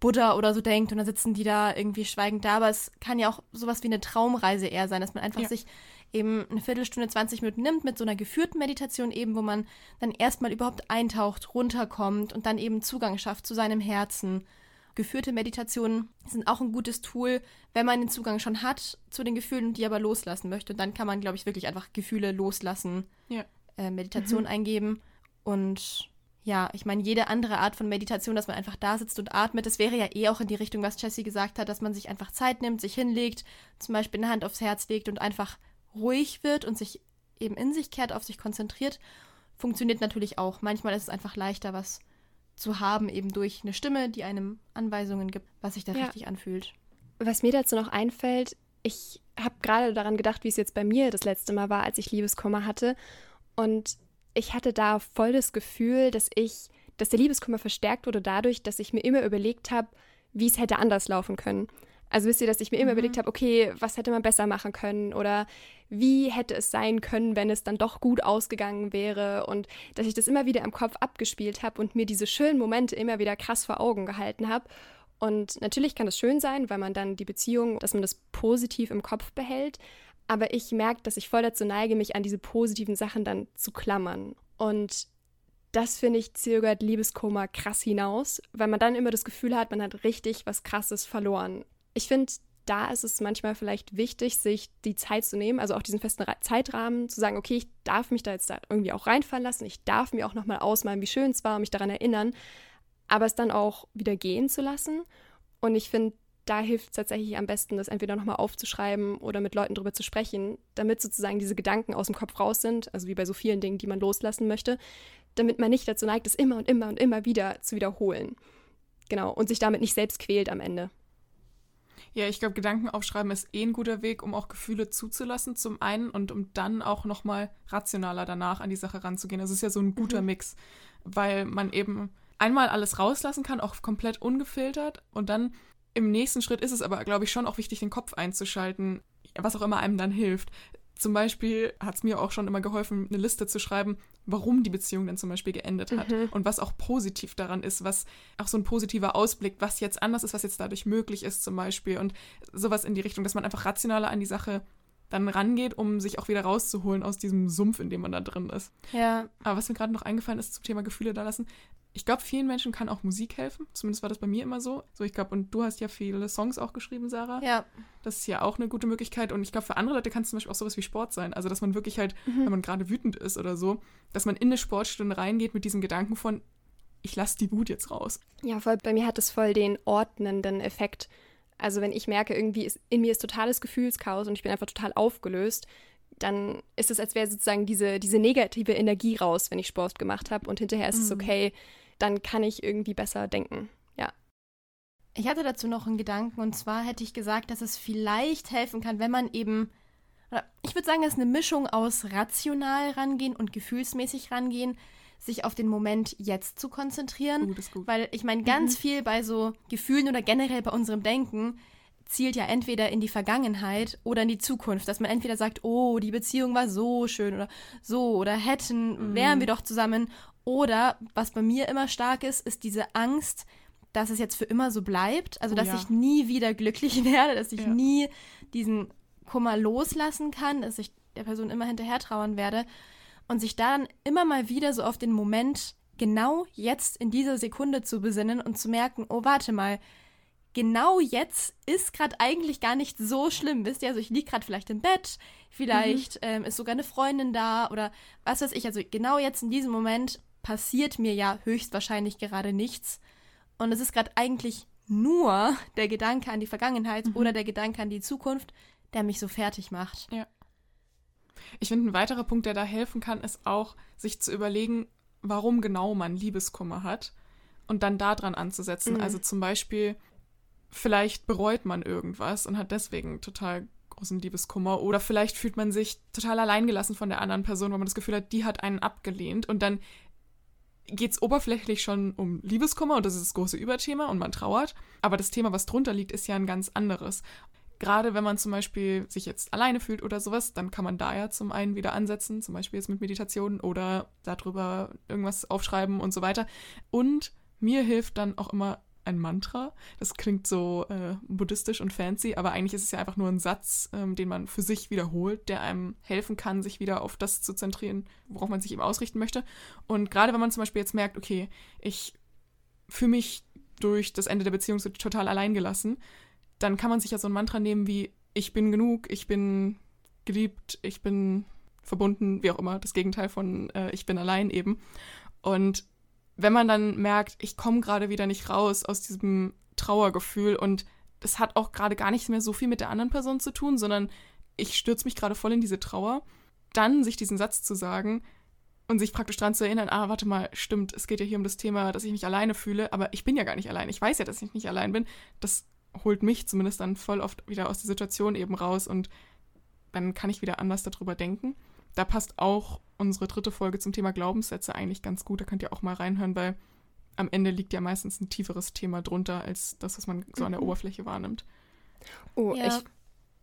[0.00, 2.56] Buddha oder so denkt und dann sitzen die da irgendwie schweigend da.
[2.56, 5.48] Aber es kann ja auch sowas wie eine Traumreise eher sein, dass man einfach ja.
[5.48, 5.64] sich
[6.12, 9.66] eben eine Viertelstunde, 20 Minuten nimmt mit so einer geführten Meditation eben, wo man
[10.00, 14.44] dann erstmal überhaupt eintaucht, runterkommt und dann eben Zugang schafft zu seinem Herzen.
[14.94, 17.40] Geführte Meditationen sind auch ein gutes Tool,
[17.72, 20.72] wenn man den Zugang schon hat zu den Gefühlen und die aber loslassen möchte.
[20.72, 23.44] Und dann kann man, glaube ich, wirklich einfach Gefühle loslassen, ja.
[23.76, 24.48] äh, Meditation mhm.
[24.48, 25.00] eingeben
[25.44, 26.10] und
[26.44, 29.64] ja, ich meine, jede andere Art von Meditation, dass man einfach da sitzt und atmet,
[29.64, 32.08] das wäre ja eh auch in die Richtung, was Jessie gesagt hat, dass man sich
[32.08, 33.44] einfach Zeit nimmt, sich hinlegt,
[33.78, 35.56] zum Beispiel eine Hand aufs Herz legt und einfach
[35.94, 37.00] ruhig wird und sich
[37.38, 38.98] eben in sich kehrt, auf sich konzentriert.
[39.56, 40.62] Funktioniert natürlich auch.
[40.62, 42.00] Manchmal ist es einfach leichter, was
[42.54, 46.04] zu haben, eben durch eine Stimme, die einem Anweisungen gibt, was sich da ja.
[46.04, 46.72] richtig anfühlt.
[47.18, 51.10] Was mir dazu noch einfällt, ich habe gerade daran gedacht, wie es jetzt bei mir
[51.10, 52.96] das letzte Mal war, als ich Liebeskummer hatte.
[53.56, 53.96] Und
[54.34, 58.78] ich hatte da voll das Gefühl, dass ich, dass der Liebeskummer verstärkt wurde dadurch, dass
[58.78, 59.88] ich mir immer überlegt habe,
[60.32, 61.68] wie es hätte anders laufen können.
[62.12, 62.98] Also wisst ihr, dass ich mir immer mhm.
[62.98, 65.46] überlegt habe, okay, was hätte man besser machen können oder
[65.88, 70.14] wie hätte es sein können, wenn es dann doch gut ausgegangen wäre und dass ich
[70.14, 73.64] das immer wieder im Kopf abgespielt habe und mir diese schönen Momente immer wieder krass
[73.64, 74.66] vor Augen gehalten habe.
[75.18, 78.90] Und natürlich kann das schön sein, weil man dann die Beziehung, dass man das positiv
[78.90, 79.78] im Kopf behält,
[80.28, 83.70] aber ich merke, dass ich voll dazu neige, mich an diese positiven Sachen dann zu
[83.70, 84.34] klammern.
[84.58, 85.06] Und
[85.72, 89.82] das finde ich zögert Liebeskoma krass hinaus, weil man dann immer das Gefühl hat, man
[89.82, 91.64] hat richtig was Krasses verloren.
[91.94, 92.32] Ich finde,
[92.66, 96.24] da ist es manchmal vielleicht wichtig, sich die Zeit zu nehmen, also auch diesen festen
[96.40, 99.82] Zeitrahmen, zu sagen, okay, ich darf mich da jetzt da irgendwie auch reinfallen lassen, ich
[99.84, 102.34] darf mir auch nochmal ausmalen, wie schön es war, mich daran erinnern,
[103.08, 105.02] aber es dann auch wieder gehen zu lassen.
[105.60, 109.54] Und ich finde, da hilft es tatsächlich am besten, das entweder nochmal aufzuschreiben oder mit
[109.54, 113.14] Leuten drüber zu sprechen, damit sozusagen diese Gedanken aus dem Kopf raus sind, also wie
[113.14, 114.78] bei so vielen Dingen, die man loslassen möchte,
[115.34, 118.36] damit man nicht dazu neigt, es immer und immer und immer wieder zu wiederholen.
[119.08, 120.90] Genau, und sich damit nicht selbst quält am Ende.
[122.14, 125.80] Ja, ich glaube, Gedanken aufschreiben ist eh ein guter Weg, um auch Gefühle zuzulassen, zum
[125.80, 129.40] einen und um dann auch nochmal rationaler danach an die Sache ranzugehen.
[129.40, 130.26] Das ist ja so ein guter mhm.
[130.26, 130.56] Mix,
[131.04, 135.54] weil man eben einmal alles rauslassen kann, auch komplett ungefiltert und dann
[135.94, 139.02] im nächsten Schritt ist es aber, glaube ich, schon auch wichtig, den Kopf einzuschalten,
[139.38, 140.50] was auch immer einem dann hilft.
[140.94, 143.96] Zum Beispiel hat es mir auch schon immer geholfen, eine Liste zu schreiben,
[144.26, 146.28] warum die Beziehung dann zum Beispiel geendet hat mhm.
[146.30, 148.06] und was auch positiv daran ist, was
[148.38, 151.56] auch so ein positiver Ausblick, was jetzt anders ist, was jetzt dadurch möglich ist zum
[151.56, 152.12] Beispiel und
[152.52, 154.62] sowas in die Richtung, dass man einfach rationaler an die Sache
[155.12, 158.50] dann rangeht, um sich auch wieder rauszuholen aus diesem Sumpf, in dem man da drin
[158.50, 158.72] ist.
[158.92, 159.28] Ja.
[159.42, 161.46] Aber was mir gerade noch eingefallen ist zum Thema Gefühle da lassen,
[161.94, 163.66] ich glaube, vielen Menschen kann auch Musik helfen.
[163.74, 164.82] Zumindest war das bei mir immer so.
[164.94, 167.42] So, ich glaube, und du hast ja viele Songs auch geschrieben, Sarah.
[167.44, 167.66] Ja.
[168.02, 169.30] Das ist ja auch eine gute Möglichkeit.
[169.30, 171.34] Und ich glaube, für andere Leute kann es zum Beispiel auch sowas wie Sport sein.
[171.34, 172.44] Also, dass man wirklich halt, mhm.
[172.44, 173.82] wenn man gerade wütend ist oder so,
[174.14, 176.40] dass man in eine Sportstunde reingeht mit diesem Gedanken von,
[177.02, 178.20] ich lasse die Wut jetzt raus.
[178.42, 181.10] Ja, voll, bei mir hat es voll den ordnenden Effekt.
[181.62, 184.66] Also, wenn ich merke, irgendwie ist, in mir ist totales Gefühlschaos und ich bin einfach
[184.66, 185.68] total aufgelöst,
[186.18, 190.32] dann ist es, als wäre sozusagen diese, diese negative Energie raus, wenn ich Sport gemacht
[190.32, 190.50] habe.
[190.50, 191.02] Und hinterher ist mhm.
[191.02, 191.52] es okay,
[191.98, 193.68] dann kann ich irgendwie besser denken.
[193.96, 194.12] Ja.
[195.14, 198.80] Ich hatte dazu noch einen Gedanken und zwar hätte ich gesagt, dass es vielleicht helfen
[198.80, 199.70] kann, wenn man eben,
[200.62, 204.76] ich würde sagen, es ist eine Mischung aus rational rangehen und gefühlsmäßig rangehen,
[205.24, 207.46] sich auf den Moment jetzt zu konzentrieren.
[207.48, 207.86] Gut, ist gut.
[207.86, 208.80] Weil ich meine, ganz mhm.
[208.80, 211.58] viel bei so Gefühlen oder generell bei unserem Denken
[212.06, 215.98] zielt ja entweder in die Vergangenheit oder in die Zukunft, dass man entweder sagt, oh,
[215.98, 217.48] die Beziehung war so schön oder
[217.80, 220.10] so oder hätten, wären wir doch zusammen
[220.44, 223.46] Oder was bei mir immer stark ist, ist diese Angst,
[223.92, 225.40] dass es jetzt für immer so bleibt.
[225.40, 225.76] Also, Oh dass ja.
[225.76, 227.68] ich nie wieder glücklich werde, dass ich Ja.
[227.68, 228.08] nie
[228.52, 228.88] diesen
[229.24, 232.64] Kummer loslassen kann, dass ich der Person immer hinterher trauern werde.
[233.32, 237.80] Und sich dann immer mal wieder so auf den Moment genau jetzt in dieser Sekunde
[237.80, 239.80] zu besinnen und zu merken, oh, warte mal,
[240.52, 243.64] genau jetzt ist gerade eigentlich gar nicht so schlimm.
[243.64, 245.16] Wisst ihr, also ich liege gerade vielleicht im Bett,
[245.48, 247.90] vielleicht ähm, ist sogar eine Freundin da oder
[248.22, 248.66] was weiß ich.
[248.66, 253.00] Also genau jetzt in diesem Moment passiert mir ja höchstwahrscheinlich gerade nichts.
[253.56, 257.88] Und es ist gerade eigentlich nur der Gedanke an die Vergangenheit oder der Gedanke an
[257.88, 258.52] die Zukunft,
[258.92, 260.08] der mich so fertig macht.
[261.60, 264.86] Ich finde, ein weiterer Punkt, der da helfen kann, ist auch, sich zu überlegen,
[265.22, 267.12] warum genau man Liebeskummer hat
[267.66, 268.94] und dann daran anzusetzen.
[268.94, 269.00] Mhm.
[269.00, 269.96] Also zum Beispiel,
[270.70, 276.00] vielleicht bereut man irgendwas und hat deswegen total großen Liebeskummer oder vielleicht fühlt man sich
[276.12, 279.48] total alleingelassen von der anderen Person, weil man das Gefühl hat, die hat einen abgelehnt
[279.48, 279.80] und dann
[280.86, 284.74] geht es oberflächlich schon um Liebeskummer und das ist das große Überthema und man trauert,
[285.00, 287.22] aber das Thema, was drunter liegt, ist ja ein ganz anderes.
[287.82, 291.16] Gerade wenn man zum Beispiel sich jetzt alleine fühlt oder sowas, dann kann man da
[291.16, 296.14] ja zum einen wieder ansetzen, zum Beispiel jetzt mit Meditation oder darüber irgendwas aufschreiben und
[296.14, 296.46] so weiter.
[296.92, 299.74] Und mir hilft dann auch immer ein Mantra.
[299.98, 303.40] Das klingt so äh, buddhistisch und fancy, aber eigentlich ist es ja einfach nur ein
[303.40, 307.42] Satz, ähm, den man für sich wiederholt, der einem helfen kann, sich wieder auf das
[307.42, 309.42] zu zentrieren, worauf man sich eben ausrichten möchte.
[309.88, 311.48] Und gerade wenn man zum Beispiel jetzt merkt, okay,
[311.80, 312.14] ich
[312.88, 313.42] fühle mich
[313.80, 315.98] durch das Ende der Beziehung total alleingelassen,
[316.62, 319.78] dann kann man sich ja so ein Mantra nehmen wie ich bin genug, ich bin
[320.24, 321.44] geliebt, ich bin
[321.82, 324.80] verbunden, wie auch immer, das Gegenteil von äh, ich bin allein eben.
[325.42, 325.84] Und
[326.36, 330.86] wenn man dann merkt, ich komme gerade wieder nicht raus aus diesem Trauergefühl und
[331.20, 333.78] es hat auch gerade gar nicht mehr so viel mit der anderen Person zu tun,
[333.78, 334.10] sondern
[334.56, 336.22] ich stürze mich gerade voll in diese Trauer,
[336.72, 338.22] dann sich diesen Satz zu sagen
[338.88, 341.44] und sich praktisch daran zu erinnern, ah, warte mal, stimmt, es geht ja hier um
[341.44, 343.88] das Thema, dass ich mich alleine fühle, aber ich bin ja gar nicht allein.
[343.88, 345.06] Ich weiß ja, dass ich nicht allein bin.
[345.40, 345.66] Das
[346.04, 349.08] holt mich zumindest dann voll oft wieder aus der Situation eben raus und
[349.92, 351.54] dann kann ich wieder anders darüber denken.
[351.94, 355.40] Da passt auch unsere dritte Folge zum Thema Glaubenssätze eigentlich ganz gut.
[355.40, 356.56] Da könnt ihr auch mal reinhören, weil
[357.16, 360.52] am Ende liegt ja meistens ein tieferes Thema drunter als das, was man so an
[360.52, 360.66] der Mhm.
[360.68, 361.44] Oberfläche wahrnimmt.
[362.34, 362.78] Oh, Ja.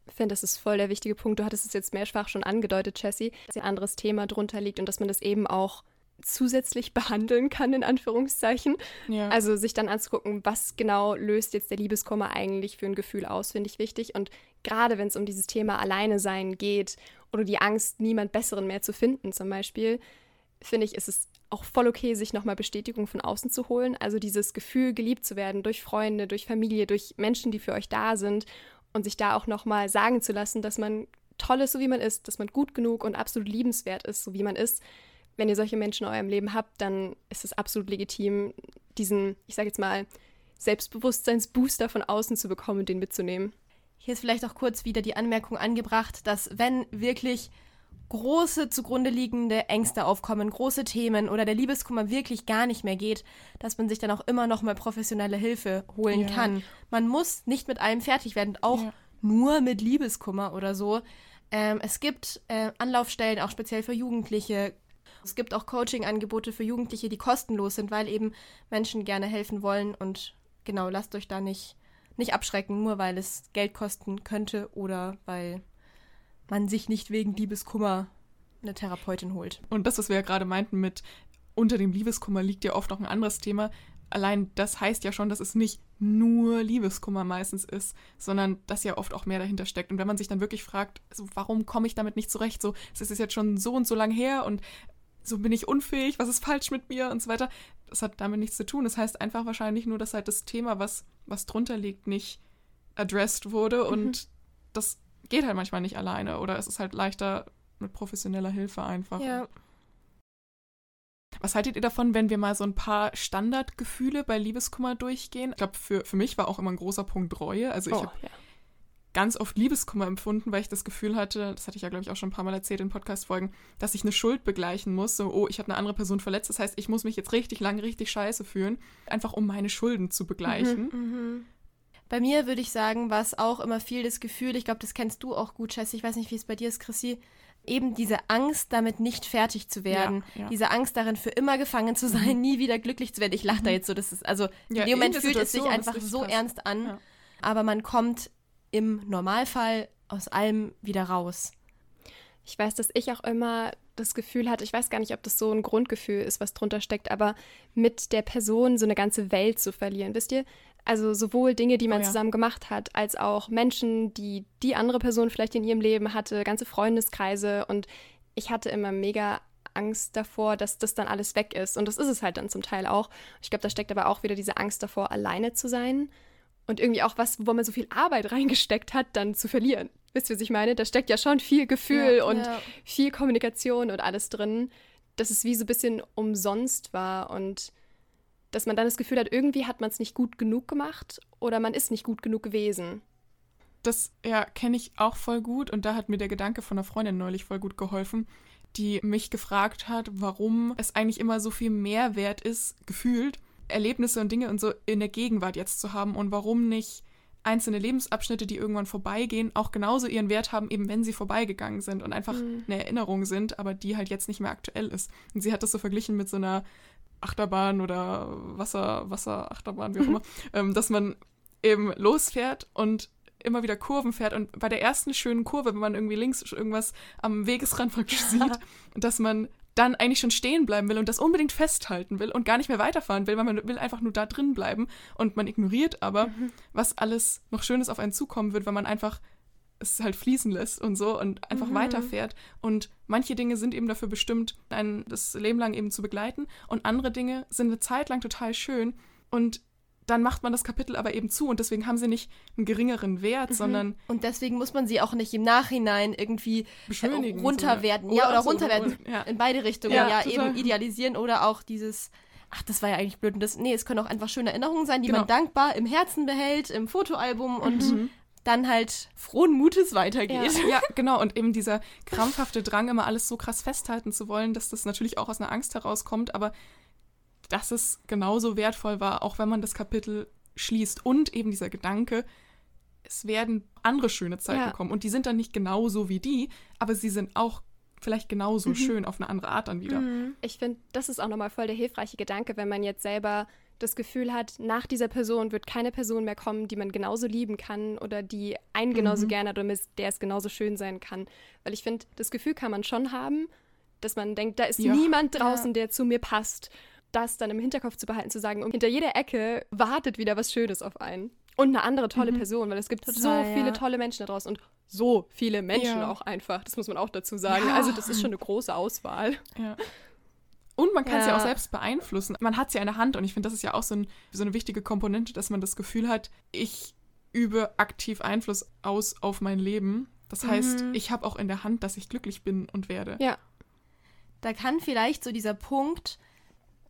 [0.07, 1.39] ich finde, das ist voll der wichtige Punkt.
[1.39, 4.87] Du hattest es jetzt mehrfach schon angedeutet, Jessie, dass ein anderes Thema drunter liegt und
[4.87, 5.83] dass man das eben auch
[6.21, 8.75] zusätzlich behandeln kann, in Anführungszeichen.
[9.07, 9.29] Ja.
[9.29, 13.51] Also sich dann anzugucken, was genau löst jetzt der Liebeskummer eigentlich für ein Gefühl aus,
[13.51, 14.15] finde ich wichtig.
[14.15, 14.29] Und
[14.63, 16.97] gerade wenn es um dieses Thema Alleine sein geht
[17.31, 19.99] oder die Angst, niemand Besseren mehr zu finden zum Beispiel,
[20.61, 23.97] finde ich, ist es auch voll okay, sich nochmal Bestätigung von außen zu holen.
[23.99, 27.89] Also dieses Gefühl, geliebt zu werden durch Freunde, durch Familie, durch Menschen, die für euch
[27.89, 28.45] da sind
[28.93, 32.01] und sich da auch nochmal sagen zu lassen, dass man toll ist, so wie man
[32.01, 34.83] ist, dass man gut genug und absolut liebenswert ist, so wie man ist.
[35.39, 38.53] Wenn ihr solche Menschen in eurem Leben habt, dann ist es absolut legitim,
[38.97, 40.05] diesen, ich sage jetzt mal,
[40.57, 43.53] Selbstbewusstseinsbooster von außen zu bekommen und den mitzunehmen.
[43.97, 47.51] Hier ist vielleicht auch kurz wieder die Anmerkung angebracht, dass wenn wirklich
[48.09, 53.23] große zugrunde liegende Ängste aufkommen, große Themen oder der Liebeskummer wirklich gar nicht mehr geht,
[53.59, 56.27] dass man sich dann auch immer noch mal professionelle Hilfe holen Ja.
[56.27, 56.63] kann.
[56.89, 58.93] Man muss nicht mit allem fertig werden, auch Ja.
[59.21, 60.99] nur mit Liebeskummer oder so.
[61.51, 64.73] Ähm, es gibt äh, Anlaufstellen auch speziell für Jugendliche.
[65.29, 68.33] Es gibt auch Coaching-Angebote für Jugendliche, die kostenlos sind, weil eben
[68.71, 69.93] Menschen gerne helfen wollen.
[69.93, 71.75] Und genau, lasst euch da nicht,
[72.17, 75.61] nicht abschrecken, nur weil es Geld kosten könnte oder weil
[76.49, 78.07] man sich nicht wegen Liebeskummer
[78.63, 79.61] eine Therapeutin holt.
[79.69, 81.03] Und das, was wir ja gerade meinten mit
[81.53, 83.69] unter dem Liebeskummer liegt ja oft noch ein anderes Thema.
[84.09, 88.97] Allein das heißt ja schon, dass es nicht nur Liebeskummer meistens ist, sondern dass ja
[88.97, 89.91] oft auch mehr dahinter steckt.
[89.91, 92.61] Und wenn man sich dann wirklich fragt, so, warum komme ich damit nicht zurecht?
[92.61, 94.61] So, es ist jetzt schon so und so lang her und
[95.23, 97.49] so bin ich unfähig, was ist falsch mit mir und so weiter.
[97.87, 98.83] Das hat damit nichts zu tun.
[98.83, 102.39] Das heißt einfach wahrscheinlich nur, dass halt das Thema, was, was drunter liegt, nicht
[102.95, 104.27] addressed wurde und
[104.73, 107.45] das geht halt manchmal nicht alleine oder es ist halt leichter
[107.79, 109.19] mit professioneller Hilfe einfach.
[111.41, 115.51] Was haltet ihr davon, wenn wir mal so ein paar Standardgefühle bei Liebeskummer durchgehen?
[115.51, 117.71] Ich glaube, für, für mich war auch immer ein großer Punkt Reue.
[117.71, 118.29] Also ich oh, habe ja.
[119.13, 122.11] Ganz oft Liebeskummer empfunden, weil ich das Gefühl hatte, das hatte ich ja, glaube ich,
[122.11, 125.17] auch schon ein paar Mal erzählt in Podcast-Folgen, dass ich eine Schuld begleichen muss.
[125.17, 126.49] So, oh, ich habe eine andere Person verletzt.
[126.49, 130.11] Das heißt, ich muss mich jetzt richtig lang, richtig scheiße fühlen, einfach um meine Schulden
[130.11, 131.45] zu begleichen.
[132.07, 134.93] Bei mir würde ich sagen, war es auch immer viel das Gefühl, ich glaube, das
[134.93, 137.19] kennst du auch gut, Jess, ich weiß nicht, wie es bei dir ist, Chrissy,
[137.65, 140.23] eben diese Angst, damit nicht fertig zu werden.
[140.33, 140.49] Ja, ja.
[140.49, 143.33] Diese Angst darin, für immer gefangen zu sein, nie wieder glücklich zu werden.
[143.33, 145.63] Ich lache da jetzt so, das ist, also Ja, in dem Moment fühlt es sich
[145.63, 146.31] einfach so krass.
[146.31, 146.97] ernst an,
[147.41, 148.31] aber man kommt
[148.71, 151.51] im Normalfall aus allem wieder raus.
[152.45, 155.37] ich weiß, dass ich auch immer das Gefühl hatte, ich weiß gar nicht, ob das
[155.37, 157.35] so ein Grundgefühl ist, was drunter steckt, aber
[157.75, 160.45] mit der Person so eine ganze Welt zu verlieren, wisst ihr?
[160.85, 162.07] Also sowohl Dinge, die man oh ja.
[162.07, 166.43] zusammen gemacht hat, als auch Menschen, die die andere Person vielleicht in ihrem Leben hatte,
[166.43, 167.65] ganze Freundeskreise.
[167.65, 167.85] Und
[168.33, 169.41] ich hatte immer mega
[169.73, 171.77] Angst davor, dass das dann alles weg ist.
[171.77, 173.09] Und das ist es halt dann zum Teil auch.
[173.41, 176.09] Ich glaube, da steckt aber auch wieder diese Angst davor, alleine zu sein.
[176.69, 179.89] Und irgendwie auch was, wo man so viel Arbeit reingesteckt hat, dann zu verlieren.
[180.13, 180.75] Wisst ihr, was ich meine?
[180.75, 182.61] Da steckt ja schon viel Gefühl ja, und ja.
[182.83, 184.69] viel Kommunikation und alles drin,
[185.15, 187.73] dass es wie so ein bisschen umsonst war und
[188.51, 191.59] dass man dann das Gefühl hat, irgendwie hat man es nicht gut genug gemacht oder
[191.59, 193.01] man ist nicht gut genug gewesen.
[193.81, 196.85] Das ja, kenne ich auch voll gut und da hat mir der Gedanke von einer
[196.85, 198.27] Freundin neulich voll gut geholfen,
[198.75, 204.19] die mich gefragt hat, warum es eigentlich immer so viel mehr wert ist, gefühlt, Erlebnisse
[204.21, 207.03] und Dinge und so in der Gegenwart jetzt zu haben und warum nicht
[207.43, 212.03] einzelne Lebensabschnitte, die irgendwann vorbeigehen, auch genauso ihren Wert haben, eben wenn sie vorbeigegangen sind
[212.03, 212.63] und einfach mhm.
[212.67, 215.09] eine Erinnerung sind, aber die halt jetzt nicht mehr aktuell ist.
[215.33, 216.63] Und sie hat das so verglichen mit so einer
[217.21, 218.27] Achterbahn oder
[218.57, 220.21] Wasser, Wasserachterbahn, wie auch immer,
[220.53, 221.15] ähm, dass man
[221.63, 223.09] eben losfährt und
[223.41, 226.93] immer wieder Kurven fährt und bei der ersten schönen Kurve, wenn man irgendwie links irgendwas
[227.21, 228.59] am Wegesrand praktisch sieht,
[228.95, 229.47] dass man
[229.79, 232.79] dann eigentlich schon stehen bleiben will und das unbedingt festhalten will und gar nicht mehr
[232.79, 236.51] weiterfahren will, weil man will einfach nur da drin bleiben und man ignoriert aber, mhm.
[236.73, 239.21] was alles noch Schönes auf einen zukommen wird, wenn man einfach
[239.79, 241.75] es halt fließen lässt und so und einfach mhm.
[241.75, 242.35] weiterfährt.
[242.59, 246.83] Und manche Dinge sind eben dafür bestimmt, einen das Leben lang eben zu begleiten und
[246.83, 248.95] andere Dinge sind eine Zeit lang total schön
[249.31, 249.61] und
[250.09, 253.21] dann macht man das Kapitel aber eben zu und deswegen haben sie nicht einen geringeren
[253.21, 253.55] Wert, mhm.
[253.55, 253.95] sondern.
[254.07, 256.65] Und deswegen muss man sie auch nicht im Nachhinein irgendwie
[257.01, 257.05] äh,
[257.41, 258.09] runterwerten.
[258.09, 258.97] So, ja, oder, oder runterwerten.
[259.07, 259.21] Ja.
[259.21, 259.95] In beide Richtungen.
[259.95, 262.11] Ja, ja eben idealisieren oder auch dieses.
[262.51, 263.35] Ach, das war ja eigentlich blöd.
[263.35, 265.19] Und das, nee, es können auch einfach schöne Erinnerungen sein, die genau.
[265.19, 268.09] man dankbar im Herzen behält, im Fotoalbum und mhm.
[268.43, 270.53] dann halt frohen Mutes weitergeht.
[270.53, 270.67] Ja.
[270.67, 271.21] ja, genau.
[271.21, 275.19] Und eben dieser krampfhafte Drang, immer alles so krass festhalten zu wollen, dass das natürlich
[275.19, 276.51] auch aus einer Angst herauskommt, aber
[277.49, 281.05] dass es genauso wertvoll war, auch wenn man das Kapitel schließt.
[281.05, 282.23] Und eben dieser Gedanke,
[283.03, 284.71] es werden andere schöne Zeiten ja.
[284.71, 284.91] kommen.
[284.91, 287.61] Und die sind dann nicht genauso wie die, aber sie sind auch
[288.01, 288.75] vielleicht genauso mhm.
[288.75, 289.99] schön auf eine andere Art dann wieder.
[289.99, 290.35] Mhm.
[290.41, 293.47] Ich finde, das ist auch nochmal voll der hilfreiche Gedanke, wenn man jetzt selber
[293.79, 297.55] das Gefühl hat, nach dieser Person wird keine Person mehr kommen, die man genauso lieben
[297.55, 299.29] kann oder die einen genauso mhm.
[299.29, 301.27] gerne hat oder der es genauso schön sein kann.
[301.63, 303.47] Weil ich finde, das Gefühl kann man schon haben,
[304.01, 304.93] dass man denkt, da ist ja.
[304.93, 305.73] niemand draußen, ja.
[305.73, 306.69] der zu mir passt
[307.11, 310.81] das dann im Hinterkopf zu behalten, zu sagen, hinter jeder Ecke wartet wieder was Schönes
[310.81, 311.31] auf einen.
[311.55, 312.37] Und eine andere tolle mhm.
[312.37, 313.71] Person, weil es gibt Total, so viele ja.
[313.71, 316.09] tolle Menschen da draußen und so viele Menschen ja.
[316.09, 316.63] auch einfach.
[316.63, 317.67] Das muss man auch dazu sagen.
[317.67, 317.75] Ja.
[317.75, 319.35] Also das ist schon eine große Auswahl.
[319.57, 319.75] Ja.
[320.75, 321.35] Und man kann es ja.
[321.35, 322.37] auch selbst beeinflussen.
[322.39, 323.95] Man hat es ja in der Hand und ich finde, das ist ja auch so,
[323.95, 326.95] ein, so eine wichtige Komponente, dass man das Gefühl hat, ich
[327.33, 330.07] übe aktiv Einfluss aus auf mein Leben.
[330.29, 330.93] Das heißt, mhm.
[330.93, 333.17] ich habe auch in der Hand, dass ich glücklich bin und werde.
[333.19, 333.37] Ja.
[334.39, 336.17] Da kann vielleicht so dieser Punkt,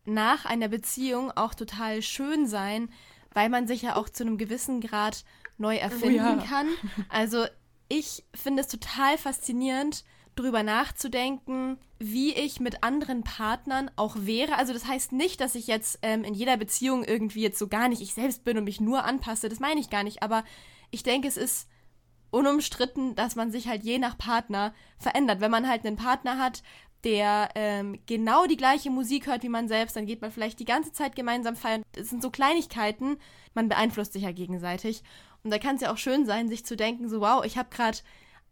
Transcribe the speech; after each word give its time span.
nach 0.04 0.44
einer 0.44 0.68
Beziehung 0.68 1.30
auch 1.32 1.54
total 1.54 2.02
schön 2.02 2.46
sein, 2.46 2.90
weil 3.32 3.48
man 3.48 3.66
sich 3.66 3.82
ja 3.82 3.96
auch 3.96 4.08
zu 4.08 4.24
einem 4.24 4.38
gewissen 4.38 4.80
Grad 4.80 5.24
neu 5.58 5.76
oh 5.76 5.80
erfinden 5.80 6.38
oh 6.38 6.40
ja. 6.40 6.46
kann. 6.46 6.68
Also 7.08 7.46
ich 7.88 8.24
finde 8.34 8.62
es 8.62 8.68
total 8.68 9.18
faszinierend, 9.18 10.04
darüber 10.36 10.62
nachzudenken, 10.62 11.76
wie 11.98 12.32
ich 12.32 12.60
mit 12.60 12.82
anderen 12.82 13.24
Partnern 13.24 13.90
auch 13.96 14.16
wäre. 14.20 14.56
Also 14.56 14.72
das 14.72 14.86
heißt 14.86 15.12
nicht, 15.12 15.40
dass 15.40 15.54
ich 15.54 15.66
jetzt 15.66 15.98
ähm, 16.02 16.24
in 16.24 16.34
jeder 16.34 16.56
Beziehung 16.56 17.04
irgendwie 17.04 17.42
jetzt 17.42 17.58
so 17.58 17.68
gar 17.68 17.88
nicht 17.88 18.00
ich 18.00 18.14
selbst 18.14 18.44
bin 18.44 18.56
und 18.56 18.64
mich 18.64 18.80
nur 18.80 19.04
anpasse. 19.04 19.48
Das 19.48 19.60
meine 19.60 19.80
ich 19.80 19.90
gar 19.90 20.04
nicht. 20.04 20.22
Aber 20.22 20.44
ich 20.90 21.02
denke, 21.02 21.28
es 21.28 21.36
ist 21.36 21.68
unumstritten, 22.30 23.16
dass 23.16 23.36
man 23.36 23.50
sich 23.50 23.68
halt 23.68 23.82
je 23.82 23.98
nach 23.98 24.16
Partner 24.16 24.72
verändert. 24.98 25.40
Wenn 25.40 25.50
man 25.50 25.68
halt 25.68 25.84
einen 25.84 25.96
Partner 25.96 26.38
hat, 26.38 26.62
der 27.04 27.50
ähm, 27.54 27.98
genau 28.06 28.46
die 28.46 28.56
gleiche 28.56 28.90
Musik 28.90 29.26
hört 29.26 29.42
wie 29.42 29.48
man 29.48 29.68
selbst, 29.68 29.96
dann 29.96 30.06
geht 30.06 30.20
man 30.20 30.30
vielleicht 30.30 30.60
die 30.60 30.64
ganze 30.64 30.92
Zeit 30.92 31.16
gemeinsam 31.16 31.56
feiern. 31.56 31.82
Das 31.92 32.08
sind 32.10 32.22
so 32.22 32.30
Kleinigkeiten, 32.30 33.16
man 33.54 33.68
beeinflusst 33.68 34.12
sich 34.12 34.22
ja 34.22 34.32
gegenseitig. 34.32 35.02
Und 35.42 35.50
da 35.50 35.58
kann 35.58 35.76
es 35.76 35.82
ja 35.82 35.92
auch 35.92 35.98
schön 35.98 36.26
sein, 36.26 36.48
sich 36.48 36.66
zu 36.66 36.76
denken, 36.76 37.08
so 37.08 37.20
wow, 37.20 37.44
ich 37.44 37.56
habe 37.56 37.70
gerade 37.70 37.98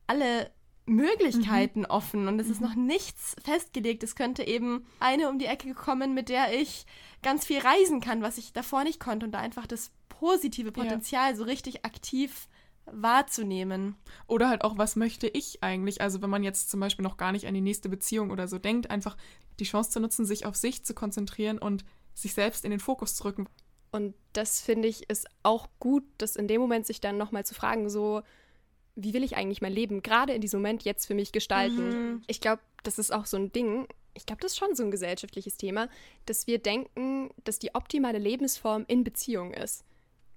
alle 0.07 0.51
Möglichkeiten 0.87 1.81
mhm. 1.81 1.87
offen 1.91 2.29
und 2.29 2.41
es 2.41 2.47
mhm. 2.47 2.53
ist 2.53 2.61
noch 2.61 2.75
nichts 2.75 3.37
festgelegt. 3.45 4.03
Es 4.03 4.17
könnte 4.17 4.43
eben 4.43 4.87
eine 5.01 5.29
um 5.29 5.39
die 5.39 5.47
Ecke 5.47 5.75
kommen, 5.75 6.15
mit 6.15 6.29
der 6.31 6.59
ich 6.59 6.87
ganz 7.23 7.45
viel 7.45 7.59
reisen 7.59 8.01
kann, 8.01 8.23
was 8.23 8.39
ich 8.39 8.53
davor 8.53 8.85
nicht 8.85 8.99
konnte 9.01 9.27
und 9.27 9.33
da 9.33 9.39
einfach 9.39 9.67
das 9.67 9.91
positive 10.09 10.73
Potenzial 10.73 11.31
ja. 11.31 11.37
so 11.37 11.45
richtig 11.45 11.85
aktiv 11.85 12.49
wahrzunehmen. 12.93 13.97
Oder 14.27 14.49
halt 14.49 14.63
auch, 14.63 14.79
was 14.79 14.97
möchte 14.97 15.29
ich 15.29 15.63
eigentlich? 15.63 16.01
Also 16.01 16.23
wenn 16.23 16.31
man 16.31 16.43
jetzt 16.43 16.71
zum 16.71 16.81
Beispiel 16.81 17.03
noch 17.03 17.17
gar 17.17 17.33
nicht 17.33 17.47
an 17.47 17.55
die 17.55 17.61
nächste 17.61 17.89
Beziehung 17.89 18.31
oder 18.31 18.49
so 18.49 18.59
denkt, 18.59 18.91
einfach 18.91 19.17
die 19.61 19.65
Chance 19.65 19.91
zu 19.91 20.01
nutzen, 20.01 20.25
sich 20.25 20.47
auf 20.47 20.57
sich 20.57 20.85
zu 20.85 20.95
konzentrieren 20.95 21.59
und 21.59 21.85
sich 22.15 22.35
selbst 22.35 22.65
in 22.65 22.71
den 22.71 22.81
Fokus 22.81 23.15
zu 23.15 23.25
rücken. 23.25 23.49
Und 23.91 24.15
das 24.33 24.61
finde 24.61 24.89
ich 24.89 25.09
ist 25.09 25.27
auch 25.43 25.69
gut, 25.79 26.05
das 26.19 26.37
in 26.37 26.49
dem 26.49 26.61
Moment 26.61 26.87
sich 26.87 27.01
dann 27.01 27.17
nochmal 27.17 27.47
zu 27.47 27.55
fragen, 27.55 27.89
so, 27.89 28.23
wie 28.97 29.15
will 29.15 29.23
ich 29.23 29.37
eigentlich 29.37 29.63
mein 29.63 29.73
Leben 29.73 30.03
gerade 30.03 30.33
in 30.33 30.41
diesem 30.41 30.61
Moment 30.61 30.83
jetzt 30.85 31.07
für 31.07 31.15
mich 31.15 31.33
gestalten? 31.33 31.89
Mhm. 31.89 32.23
Ich 32.27 32.41
glaube, 32.41 32.61
das 32.83 32.99
ist 32.99 33.13
auch 33.13 33.27
so 33.27 33.37
ein 33.37 33.53
Ding. 33.53 33.87
Ich 34.15 34.27
glaube, 34.27 34.43
das 34.43 34.53
ist 34.53 34.59
schon 34.59 34.75
so 34.75 34.83
ein 34.83 34.91
gesellschaftliches 34.91 35.57
Thema, 35.57 35.89
dass 36.27 36.47
wir 36.47 36.59
denken, 36.59 37.31
dass 37.45 37.59
die 37.59 37.75
optimale 37.75 38.19
Lebensform 38.19 38.85
in 38.89 39.05
Beziehung 39.05 39.55
ist. 39.55 39.85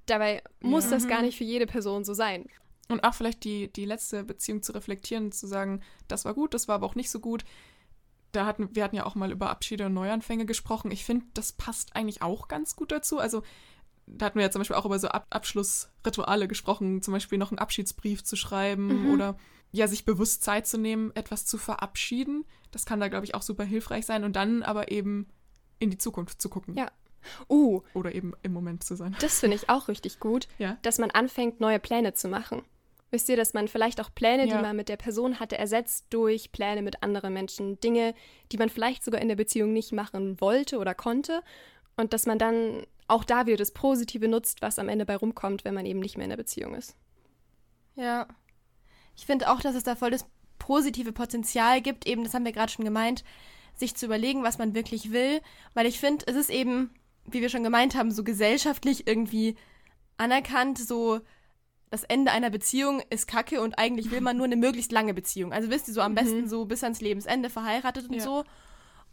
Dabei 0.06 0.44
muss 0.60 0.86
ja. 0.86 0.92
das 0.92 1.08
gar 1.08 1.20
mhm. 1.20 1.26
nicht 1.26 1.38
für 1.38 1.44
jede 1.44 1.66
Person 1.66 2.04
so 2.04 2.14
sein. 2.14 2.48
Und 2.90 3.04
auch 3.04 3.14
vielleicht 3.14 3.44
die, 3.44 3.72
die 3.72 3.86
letzte 3.86 4.24
Beziehung 4.24 4.62
zu 4.62 4.74
reflektieren, 4.74 5.32
zu 5.32 5.48
sagen, 5.48 5.82
das 6.08 6.26
war 6.26 6.34
gut, 6.34 6.54
das 6.54 6.68
war 6.68 6.76
aber 6.76 6.86
auch 6.86 6.96
nicht 6.96 7.10
so 7.10 7.20
gut. 7.20 7.46
Da 8.32 8.46
hatten, 8.46 8.76
wir 8.76 8.84
hatten 8.84 8.96
ja 8.96 9.06
auch 9.06 9.16
mal 9.16 9.32
über 9.32 9.50
Abschiede 9.50 9.86
und 9.86 9.94
Neuanfänge 9.94 10.46
gesprochen. 10.46 10.92
Ich 10.92 11.06
finde, 11.06 11.26
das 11.34 11.54
passt 11.54 11.96
eigentlich 11.96 12.22
auch 12.22 12.48
ganz 12.48 12.76
gut 12.76 12.92
dazu. 12.92 13.20
Also, 13.20 13.44
da 14.08 14.26
hatten 14.26 14.40
wir 14.40 14.44
ja 14.44 14.52
zum 14.52 14.60
Beispiel 14.60 14.76
auch 14.76 14.86
über 14.86 15.00
so 15.00 15.08
Ab 15.08 15.28
Abschlussrituale 15.30 16.48
gesprochen, 16.48 17.02
zum 17.02 17.14
Beispiel 17.14 17.38
noch 17.38 17.52
einen 17.52 17.60
Abschiedsbrief 17.60 18.24
zu 18.24 18.36
schreiben 18.36 19.04
mhm. 19.04 19.14
oder 19.14 19.38
ja, 19.72 19.88
sich 19.88 20.04
bewusst 20.04 20.44
Zeit 20.44 20.68
zu 20.68 20.78
nehmen, 20.78 21.12
etwas 21.16 21.46
zu 21.46 21.58
verabschieden. 21.58 22.46
Das 22.72 22.86
kann 22.86 23.00
da, 23.00 23.08
glaube 23.08 23.26
ich, 23.26 23.36
auch 23.36 23.42
super 23.42 23.64
hilfreich 23.64 24.06
sein 24.06 24.24
und 24.24 24.36
dann 24.36 24.64
aber 24.64 24.92
eben 24.92 25.28
in 25.80 25.90
die 25.90 25.98
Zukunft 25.98 26.42
zu 26.42 26.50
gucken. 26.50 26.76
Ja, 26.76 26.92
Uh. 27.50 27.82
Oder 27.94 28.14
eben 28.16 28.34
im 28.44 28.54
Moment 28.54 28.84
zu 28.84 28.96
sein. 28.96 29.16
Das 29.20 29.40
finde 29.40 29.56
ich 29.56 29.70
auch 29.70 29.88
richtig 29.88 30.20
gut, 30.20 30.48
ja? 30.58 30.78
dass 30.82 30.98
man 31.00 31.12
anfängt, 31.12 31.60
neue 31.60 31.80
Pläne 31.80 32.14
zu 32.14 32.28
machen. 32.28 32.64
Wisst 33.12 33.28
ihr, 33.28 33.36
dass 33.36 33.54
man 33.54 33.68
vielleicht 33.68 34.00
auch 34.00 34.10
Pläne, 34.16 34.48
Ja. 34.48 34.56
die 34.58 34.62
man 34.62 34.76
mit 34.76 34.88
der 34.88 34.96
Person 34.96 35.40
hatte, 35.40 35.58
ersetzt 35.58 36.06
durch 36.12 36.52
Pläne 36.54 36.82
mit 36.82 37.04
anderen 37.04 37.34
Menschen. 37.34 37.80
Dinge, 37.82 38.16
die 38.52 38.58
man 38.58 38.70
vielleicht 38.70 39.04
sogar 39.04 39.22
in 39.22 39.28
der 39.28 39.36
Beziehung 39.36 39.74
nicht 39.74 39.92
machen 39.92 40.40
wollte 40.40 40.78
oder 40.80 40.96
konnte. 40.96 41.42
Und 41.98 42.14
dass 42.14 42.26
man 42.26 42.40
dann 42.40 42.86
auch 43.10 43.26
da 43.26 43.46
wieder 43.46 43.58
das 43.58 43.72
Positive 43.72 44.30
nutzt, 44.30 44.62
was 44.62 44.80
am 44.80 44.88
Ende 44.88 45.06
bei 45.06 45.18
rumkommt, 45.18 45.66
wenn 45.66 45.74
man 45.74 45.86
eben 45.86 46.00
nicht 46.00 46.16
mehr 46.18 46.24
in 46.24 46.30
der 46.30 46.38
Beziehung 46.38 46.74
ist. 46.74 46.96
Ja. 47.96 48.28
Ich 49.18 49.26
finde 49.26 49.52
auch, 49.52 49.60
dass 49.60 49.76
es 49.76 49.84
da 49.84 49.98
voll 49.98 50.12
das 50.12 50.26
positive 50.58 51.12
Potenzial 51.12 51.82
gibt, 51.82 52.08
eben, 52.08 52.24
das 52.24 52.34
haben 52.34 52.46
wir 52.46 52.54
gerade 52.54 52.72
schon 52.72 52.86
gemeint, 52.86 53.26
sich 53.76 53.96
zu 53.96 54.06
überlegen, 54.06 54.44
was 54.44 54.58
man 54.58 54.74
wirklich 54.74 55.12
will. 55.12 55.42
Weil 55.74 55.86
ich 55.86 56.00
finde, 56.00 56.26
es 56.28 56.36
ist 56.38 56.50
eben, 56.50 56.92
wie 57.26 57.42
wir 57.42 57.50
schon 57.50 57.64
gemeint 57.64 57.96
haben, 57.96 58.12
so 58.12 58.24
gesellschaftlich 58.24 59.08
irgendwie 59.08 59.56
anerkannt, 60.18 60.78
so 60.78 61.22
das 61.90 62.04
Ende 62.04 62.32
einer 62.32 62.50
Beziehung 62.50 63.02
ist 63.10 63.28
kacke 63.28 63.62
und 63.62 63.78
eigentlich 63.78 64.12
will 64.12 64.22
man 64.22 64.38
nur 64.38 64.46
eine 64.46 64.56
möglichst 64.68 64.92
lange 64.92 65.14
Beziehung. 65.14 65.52
Also 65.52 65.70
wisst 65.70 65.88
ihr, 65.88 65.94
so 65.94 66.02
am 66.02 66.16
besten 66.16 66.48
so 66.48 66.66
bis 66.66 66.84
ans 66.84 67.02
Lebensende 67.02 67.50
verheiratet 67.50 68.08
und 68.10 68.16
Ja. 68.16 68.22
so. 68.22 68.44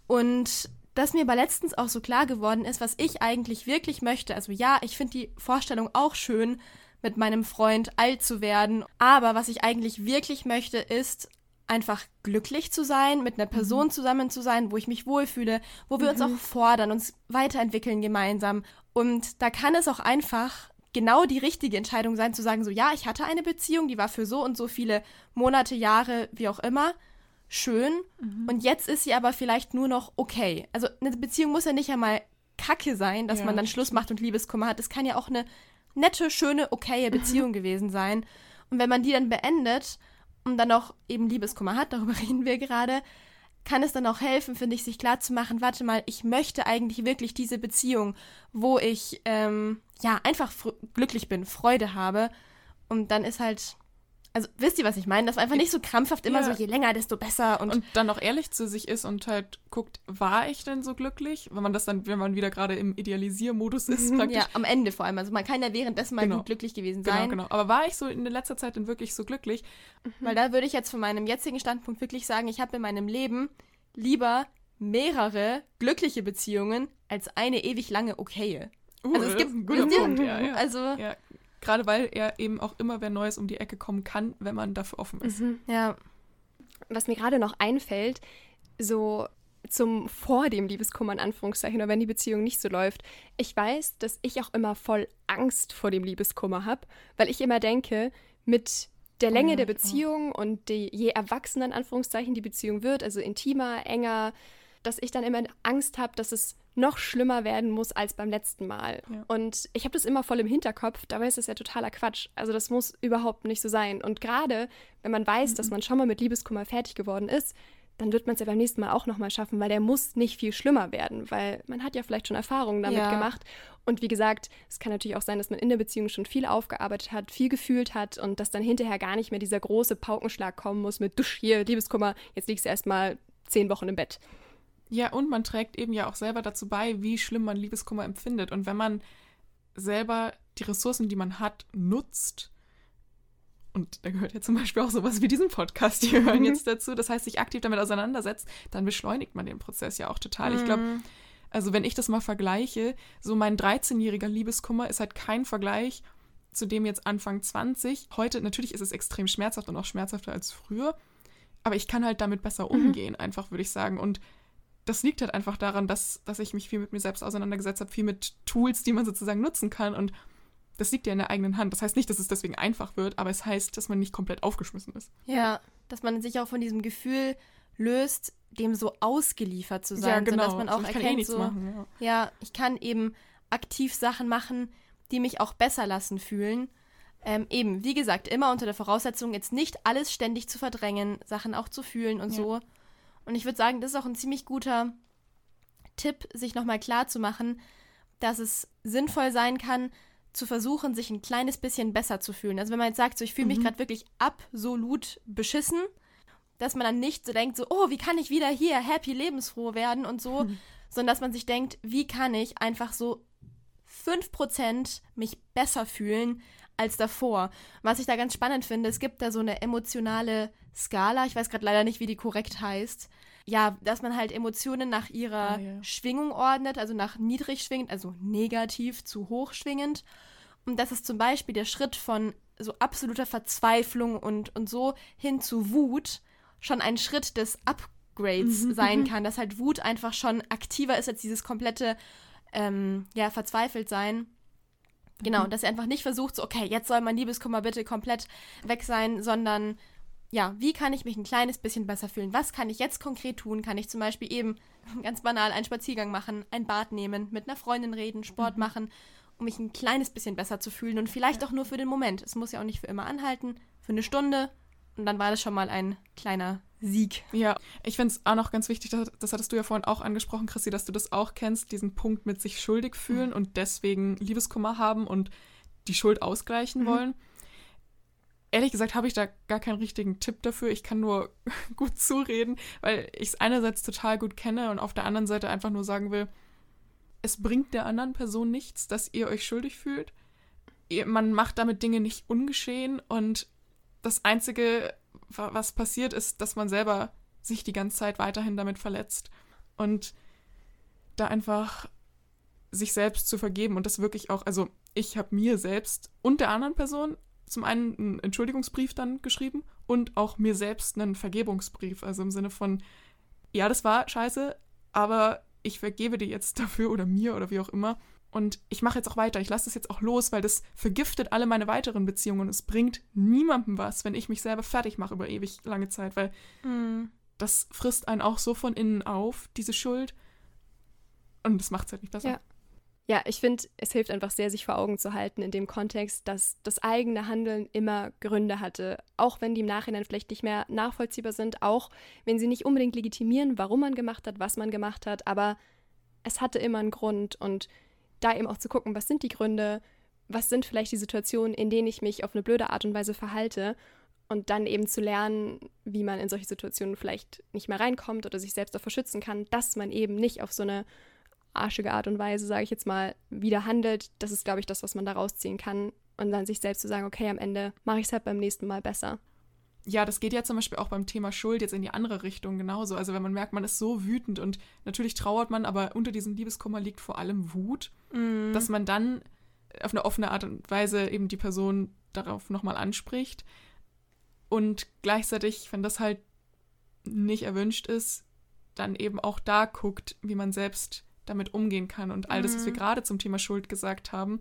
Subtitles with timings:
[0.06, 4.34] Und dass mir aber letztens auch so klar geworden ist, was ich eigentlich wirklich möchte.
[4.34, 6.60] Also ja, ich finde die Vorstellung auch schön,
[7.02, 8.84] mit meinem Freund alt zu werden.
[8.98, 11.28] Aber was ich eigentlich wirklich möchte, ist
[11.68, 16.00] einfach glücklich zu sein, mit einer Person zusammen zu sein, wo ich mich wohlfühle, wo
[16.00, 18.64] wir uns auch fordern, uns weiterentwickeln gemeinsam.
[18.92, 22.90] Und da kann es auch einfach genau die richtige Entscheidung sein, zu sagen, so ja,
[22.94, 25.02] ich hatte eine Beziehung, die war für so und so viele
[25.34, 26.94] Monate, Jahre, wie auch immer,
[27.48, 27.92] schön.
[28.48, 30.68] Und jetzt ist sie aber vielleicht nur noch okay.
[30.72, 32.22] Also eine Beziehung muss ja nicht einmal
[32.56, 34.80] kacke sein, dass Ja, man dann Schluss macht und Liebeskummer hat.
[34.80, 35.44] Es kann ja auch eine
[35.94, 38.24] nette, schöne, okaye Beziehung gewesen sein.
[38.70, 39.98] Und wenn man die dann beendet
[40.44, 43.02] und dann auch eben Liebeskummer hat, darüber reden wir gerade,
[43.64, 46.66] kann es dann auch helfen, finde ich, sich klar zu machen, warte mal, ich möchte
[46.66, 48.14] eigentlich wirklich diese Beziehung,
[48.52, 50.50] wo ich ähm, ja einfach
[50.94, 52.30] glücklich bin, Freude habe.
[52.88, 53.76] Und dann ist halt,
[54.34, 55.26] also wisst ihr, was ich meine?
[55.26, 56.44] Das war einfach nicht so krampfhaft immer Ja.
[56.44, 57.60] so, je länger, desto besser.
[57.60, 60.94] Und, Und dann auch ehrlich zu sich ist und halt guckt, war ich denn so
[60.94, 61.48] glücklich?
[61.52, 64.36] Wenn man das dann, wenn man wieder gerade im Idealisiermodus ist, praktisch.
[64.36, 65.18] ja, am Ende vor allem.
[65.18, 66.36] Also man kann ja währenddessen mal Genau.
[66.38, 67.30] gut glücklich gewesen Genau, sein.
[67.30, 67.46] genau.
[67.50, 69.64] Aber war ich so in der letzter Zeit denn wirklich so glücklich?
[70.20, 73.08] Weil da würde ich jetzt von meinem jetzigen Standpunkt wirklich sagen, ich habe in meinem
[73.08, 73.48] Leben
[73.96, 74.46] lieber
[74.78, 78.70] mehrere glückliche Beziehungen als eine ewig lange okaye.
[79.04, 79.86] Uh, Also es das gibt- ist ein guter?
[80.00, 80.18] Punkt.
[80.20, 80.54] Ja, ja.
[80.54, 81.16] Also, ja.
[81.60, 84.74] Gerade weil er eben auch immer wer Neues um die Ecke kommen kann, wenn man
[84.74, 85.42] dafür offen ist.
[85.66, 85.96] ja.
[86.88, 88.20] Was mir gerade noch einfällt,
[88.78, 89.26] so
[89.68, 93.02] zum vor dem Liebeskummer in Anführungszeichen, oder wenn die Beziehung nicht so läuft.
[93.36, 96.82] Ich weiß, dass ich auch immer voll Angst vor dem Liebeskummer habe,
[97.16, 98.12] weil ich immer denke,
[98.44, 98.88] mit
[99.20, 99.66] der Länge ja, der.
[99.66, 104.32] Beziehung und die, je erwachsener in Anführungszeichen die Beziehung wird, also intimer, enger,
[104.82, 108.66] dass ich dann immer Angst habe, dass es noch schlimmer werden muss als beim letzten
[108.66, 109.02] Mal.
[109.12, 109.24] Ja.
[109.26, 112.28] Und ich habe das immer voll im Hinterkopf, dabei ist das ja totaler Quatsch.
[112.36, 114.02] Also das muss überhaupt nicht so sein.
[114.02, 114.68] Und gerade
[115.02, 117.54] wenn man weiß, dass man schon mal mit Liebeskummer fertig geworden ist,
[117.98, 120.38] dann wird man es ja beim nächsten Mal auch nochmal schaffen, weil der muss nicht
[120.38, 123.10] viel schlimmer werden, weil man hat ja vielleicht schon Erfahrungen damit Ja.
[123.10, 123.42] gemacht.
[123.84, 126.46] Und wie gesagt, es kann natürlich auch sein, dass man in der Beziehung schon viel
[126.46, 130.54] aufgearbeitet hat, viel gefühlt hat und dass dann hinterher gar nicht mehr dieser große Paukenschlag
[130.54, 134.20] kommen muss mit Dusch, hier, Liebeskummer, jetzt liegst du erstmal zehn Wochen im Bett.
[134.90, 138.52] Ja, und man trägt eben ja auch selber dazu bei, wie schlimm man Liebeskummer empfindet.
[138.52, 139.02] Und wenn man
[139.74, 142.50] selber die Ressourcen, die man hat, nutzt,
[143.74, 146.94] und da gehört ja zum Beispiel auch sowas wie diesen Podcast hier hören jetzt dazu,
[146.94, 150.54] das heißt, sich aktiv damit auseinandersetzt, dann beschleunigt man den Prozess ja auch total.
[150.54, 151.02] Ich glaube, Mhm.
[151.50, 156.02] also wenn ich das mal vergleiche, so mein 13-jähriger Liebeskummer ist halt kein Vergleich
[156.50, 158.08] zu dem jetzt Anfang 20.
[158.16, 160.96] Heute, natürlich ist es extrem schmerzhaft und auch schmerzhafter als früher,
[161.62, 164.00] aber ich kann halt damit besser umgehen, einfach würde ich sagen.
[164.00, 164.18] Und
[164.88, 167.90] das liegt halt einfach daran, dass, dass ich mich viel mit mir selbst auseinandergesetzt habe,
[167.90, 169.94] viel mit Tools, die man sozusagen nutzen kann.
[169.94, 170.12] Und
[170.78, 171.72] das liegt ja in der eigenen Hand.
[171.72, 174.42] Das heißt nicht, dass es deswegen einfach wird, aber es heißt, dass man nicht komplett
[174.42, 175.10] aufgeschmissen ist.
[175.26, 177.36] Ja, dass man sich auch von diesem Gefühl
[177.76, 181.86] löst, dem so ausgeliefert zu sein, sodass man auch eh erkennt, nichts so, machen.
[182.00, 182.06] Ja.
[182.06, 183.14] ja, ich kann eben
[183.50, 184.70] aktiv Sachen machen,
[185.10, 186.68] die mich auch besser lassen fühlen.
[187.24, 191.54] Ähm, eben, wie gesagt, immer unter der Voraussetzung, jetzt nicht alles ständig zu verdrängen, Sachen
[191.54, 192.36] auch zu fühlen und Ja.
[192.36, 192.60] so.
[193.28, 194.94] Und ich würde sagen, das ist auch ein ziemlich guter
[195.96, 197.60] Tipp, sich nochmal klar zu machen,
[198.20, 199.90] dass es sinnvoll sein kann,
[200.32, 202.58] zu versuchen, sich ein kleines bisschen besser zu fühlen.
[202.58, 203.64] Also wenn man jetzt sagt, so ich fühle mich Mhm.
[203.64, 205.78] gerade wirklich absolut beschissen,
[206.56, 209.74] dass man dann nicht so denkt, so, oh, wie kann ich wieder hier happy, lebensfroh
[209.74, 210.46] werden und so,
[210.88, 213.26] sondern dass man sich denkt, wie kann ich einfach so
[214.06, 216.40] 5% mich besser fühlen
[216.78, 217.50] als davor.
[217.82, 221.50] Was ich da ganz spannend finde, es gibt da so eine emotionale Skala, ich weiß
[221.50, 223.10] gerade leider nicht, wie die korrekt heißt.
[223.44, 225.82] Ja, dass man halt Emotionen nach ihrer Ah, ja.
[225.82, 230.04] Schwingung ordnet, also nach niedrig schwingend, also negativ zu hoch schwingend.
[230.66, 235.40] Und das ist zum Beispiel der Schritt von so absoluter Verzweiflung und, und so hin
[235.40, 236.20] zu Wut
[236.60, 241.20] schon ein Schritt des Upgrades sein kann, dass halt Wut einfach schon aktiver ist als
[241.22, 241.96] dieses komplette,
[242.52, 244.26] ähm, ja, verzweifelt sein.
[245.22, 248.28] Genau, dass er einfach nicht versucht, so, okay, jetzt soll mein Liebeskummer bitte komplett
[248.64, 249.76] weg sein, sondern
[250.30, 252.32] ja, wie kann ich mich ein kleines bisschen besser fühlen?
[252.32, 253.62] Was kann ich jetzt konkret tun?
[253.62, 254.56] Kann ich zum Beispiel eben
[255.02, 258.90] ganz banal einen Spaziergang machen, ein Bad nehmen, mit einer Freundin reden, Sport machen
[259.38, 262.22] um mich ein kleines bisschen besser zu fühlen und vielleicht auch nur für den Moment.
[262.22, 264.50] Es muss ja auch nicht für immer anhalten, für eine Stunde.
[264.96, 267.24] Und dann war das schon mal ein kleiner Sieg.
[267.32, 270.00] Ja, ich finde es auch noch ganz wichtig, das, das, hattest du ja vorhin auch
[270.00, 273.36] angesprochen, Chrissy, dass du das auch kennst, diesen Punkt mit sich schuldig fühlen mhm.
[273.36, 275.30] und deswegen Liebeskummer haben und
[275.88, 276.86] die Schuld ausgleichen mhm.
[276.86, 277.14] wollen.
[278.50, 280.70] Ehrlich gesagt habe ich da gar keinen richtigen Tipp dafür.
[280.70, 281.34] Ich kann nur
[281.76, 285.70] gut zureden, weil ich es einerseits total gut kenne und auf der anderen Seite einfach
[285.70, 286.28] nur sagen will,
[287.22, 290.12] es bringt der anderen Person nichts, dass ihr euch schuldig fühlt.
[291.04, 293.48] Man macht damit Dinge nicht ungeschehen und
[294.02, 294.94] das Einzige,
[295.28, 297.12] was passiert, ist, dass man selber
[297.42, 299.30] sich die ganze Zeit weiterhin damit verletzt.
[299.76, 300.14] Und
[301.16, 301.88] da einfach
[302.70, 306.50] sich selbst zu vergeben und das wirklich auch, also ich habe mir selbst und der
[306.50, 312.22] anderen Person zum einen einen Entschuldigungsbrief dann geschrieben und auch mir selbst einen Vergebungsbrief, also
[312.22, 312.82] im Sinne von,
[313.52, 314.54] ja, das war scheiße,
[314.92, 317.98] aber ich vergebe dir jetzt dafür oder mir oder wie auch immer
[318.30, 321.32] und ich mache jetzt auch weiter, ich lasse das jetzt auch los, weil das vergiftet
[321.32, 325.14] alle meine weiteren Beziehungen und es bringt niemandem was, wenn ich mich selber fertig mache
[325.14, 326.30] über ewig lange Zeit, weil
[326.62, 327.10] mm.
[327.38, 330.14] das frisst einen auch so von innen auf, diese Schuld.
[331.42, 332.30] Und das macht es halt nicht besser.
[332.30, 332.40] Ja.
[333.10, 336.28] Ja, ich finde, es hilft einfach sehr, sich vor Augen zu halten in dem Kontext,
[336.28, 340.66] dass das eigene Handeln immer Gründe hatte, auch wenn die im Nachhinein vielleicht nicht mehr
[340.68, 341.88] nachvollziehbar sind, auch
[342.26, 345.56] wenn sie nicht unbedingt legitimieren, warum man gemacht hat, was man gemacht hat, aber
[346.22, 347.68] es hatte immer einen Grund und
[348.20, 349.80] da eben auch zu gucken, was sind die Gründe,
[350.28, 353.14] was sind vielleicht die Situationen, in denen ich mich auf eine blöde Art und Weise
[353.14, 353.76] verhalte
[354.28, 358.38] und dann eben zu lernen, wie man in solche Situationen vielleicht nicht mehr reinkommt oder
[358.38, 360.84] sich selbst davor schützen kann, dass man eben nicht auf so eine
[361.54, 364.10] arschige Art und Weise, sage ich jetzt mal, wieder handelt.
[364.18, 366.88] Das ist, glaube ich, das, was man da rausziehen kann und dann sich selbst zu
[366.88, 369.18] sagen, okay, am Ende mache ich es halt beim nächsten Mal besser
[369.88, 372.58] ja, das geht ja zum Beispiel auch beim Thema Schuld jetzt in die andere Richtung
[372.58, 372.94] genauso.
[372.94, 376.34] Also wenn man merkt, man ist so wütend und natürlich trauert man, aber unter diesem
[376.34, 378.52] Liebeskummer liegt vor allem Wut, mm.
[378.52, 379.22] dass man dann
[379.82, 383.46] auf eine offene Art und Weise eben die Person darauf nochmal anspricht.
[384.50, 386.18] Und gleichzeitig, wenn das halt
[387.04, 388.24] nicht erwünscht ist,
[388.74, 392.10] dann eben auch da guckt, wie man selbst damit umgehen kann.
[392.10, 392.76] Und all das, was wir mm.
[392.76, 394.40] gerade zum Thema Schuld gesagt haben,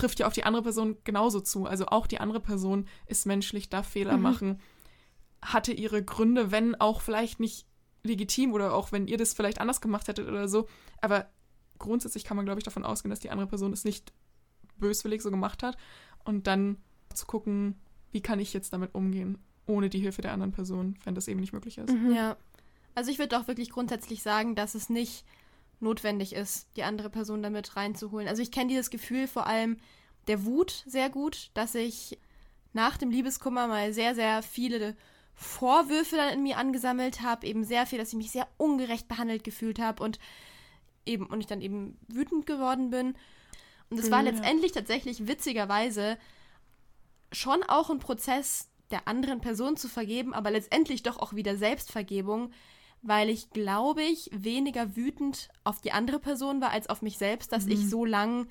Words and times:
trifft 0.00 0.20
ja 0.20 0.26
auf 0.26 0.32
die 0.32 0.44
andere 0.44 0.62
Person 0.62 0.96
genauso 1.04 1.40
zu. 1.40 1.66
Also 1.66 1.86
auch 1.86 2.06
die 2.06 2.20
andere 2.20 2.40
Person 2.40 2.86
ist 3.06 3.26
menschlich, 3.26 3.68
darf 3.68 3.88
Fehler 3.88 4.16
mhm. 4.16 4.22
machen, 4.22 4.60
hatte 5.42 5.72
ihre 5.72 6.02
Gründe, 6.04 6.50
wenn 6.50 6.74
auch 6.74 7.00
vielleicht 7.00 7.40
nicht 7.40 7.66
legitim 8.02 8.52
oder 8.52 8.74
auch 8.74 8.92
wenn 8.92 9.06
ihr 9.06 9.18
das 9.18 9.34
vielleicht 9.34 9.60
anders 9.60 9.80
gemacht 9.80 10.08
hättet 10.08 10.28
oder 10.28 10.48
so. 10.48 10.68
Aber 11.00 11.28
grundsätzlich 11.78 12.24
kann 12.24 12.36
man, 12.36 12.46
glaube 12.46 12.60
ich, 12.60 12.64
davon 12.64 12.84
ausgehen, 12.84 13.10
dass 13.10 13.20
die 13.20 13.30
andere 13.30 13.46
Person 13.46 13.72
es 13.72 13.84
nicht 13.84 14.12
böswillig 14.78 15.22
so 15.22 15.30
gemacht 15.30 15.62
hat. 15.62 15.76
Und 16.24 16.46
dann 16.46 16.78
zu 17.14 17.26
gucken, 17.26 17.80
wie 18.10 18.20
kann 18.22 18.40
ich 18.40 18.52
jetzt 18.52 18.72
damit 18.72 18.94
umgehen, 18.94 19.38
ohne 19.66 19.90
die 19.90 20.00
Hilfe 20.00 20.22
der 20.22 20.32
anderen 20.32 20.52
Person, 20.52 20.98
wenn 21.04 21.14
das 21.14 21.28
eben 21.28 21.40
nicht 21.40 21.52
möglich 21.52 21.78
ist. 21.78 21.92
Mhm. 21.92 22.12
Ja. 22.12 22.36
Also 22.94 23.10
ich 23.10 23.18
würde 23.18 23.38
auch 23.38 23.48
wirklich 23.48 23.70
grundsätzlich 23.70 24.22
sagen, 24.22 24.54
dass 24.54 24.74
es 24.74 24.88
nicht 24.88 25.24
notwendig 25.80 26.34
ist, 26.34 26.68
die 26.76 26.82
andere 26.82 27.10
Person 27.10 27.42
damit 27.42 27.76
reinzuholen. 27.76 28.28
Also 28.28 28.42
ich 28.42 28.50
kenne 28.50 28.68
dieses 28.68 28.90
Gefühl 28.90 29.26
vor 29.26 29.46
allem 29.46 29.78
der 30.26 30.44
Wut 30.44 30.84
sehr 30.86 31.10
gut, 31.10 31.50
dass 31.54 31.74
ich 31.74 32.18
nach 32.72 32.96
dem 32.96 33.10
Liebeskummer 33.10 33.66
mal 33.66 33.92
sehr, 33.92 34.14
sehr 34.14 34.42
viele 34.42 34.96
Vorwürfe 35.34 36.16
dann 36.16 36.34
in 36.34 36.42
mir 36.42 36.58
angesammelt 36.58 37.22
habe, 37.22 37.46
eben 37.46 37.64
sehr 37.64 37.86
viel, 37.86 37.98
dass 37.98 38.10
ich 38.10 38.16
mich 38.16 38.30
sehr 38.30 38.46
ungerecht 38.58 39.08
behandelt 39.08 39.42
gefühlt 39.42 39.78
habe 39.78 40.02
und 40.02 40.18
eben 41.06 41.26
und 41.26 41.40
ich 41.40 41.46
dann 41.46 41.62
eben 41.62 41.98
wütend 42.08 42.46
geworden 42.46 42.90
bin. 42.90 43.16
Und 43.88 43.98
es 43.98 44.10
war 44.10 44.22
ja. 44.22 44.30
letztendlich 44.30 44.72
tatsächlich 44.72 45.26
witzigerweise 45.26 46.18
schon 47.32 47.62
auch 47.64 47.90
ein 47.90 47.98
Prozess 47.98 48.68
der 48.90 49.08
anderen 49.08 49.40
Person 49.40 49.76
zu 49.76 49.88
vergeben, 49.88 50.34
aber 50.34 50.50
letztendlich 50.50 51.02
doch 51.02 51.18
auch 51.18 51.34
wieder 51.34 51.56
Selbstvergebung, 51.56 52.52
weil 53.02 53.30
ich, 53.30 53.50
glaube 53.50 54.02
ich, 54.02 54.30
weniger 54.32 54.96
wütend 54.96 55.48
auf 55.64 55.80
die 55.80 55.92
andere 55.92 56.18
Person 56.18 56.60
war 56.60 56.70
als 56.70 56.88
auf 56.88 57.02
mich 57.02 57.18
selbst, 57.18 57.52
dass 57.52 57.64
mhm. 57.64 57.72
ich 57.72 57.88
so 57.88 58.04
lang 58.04 58.46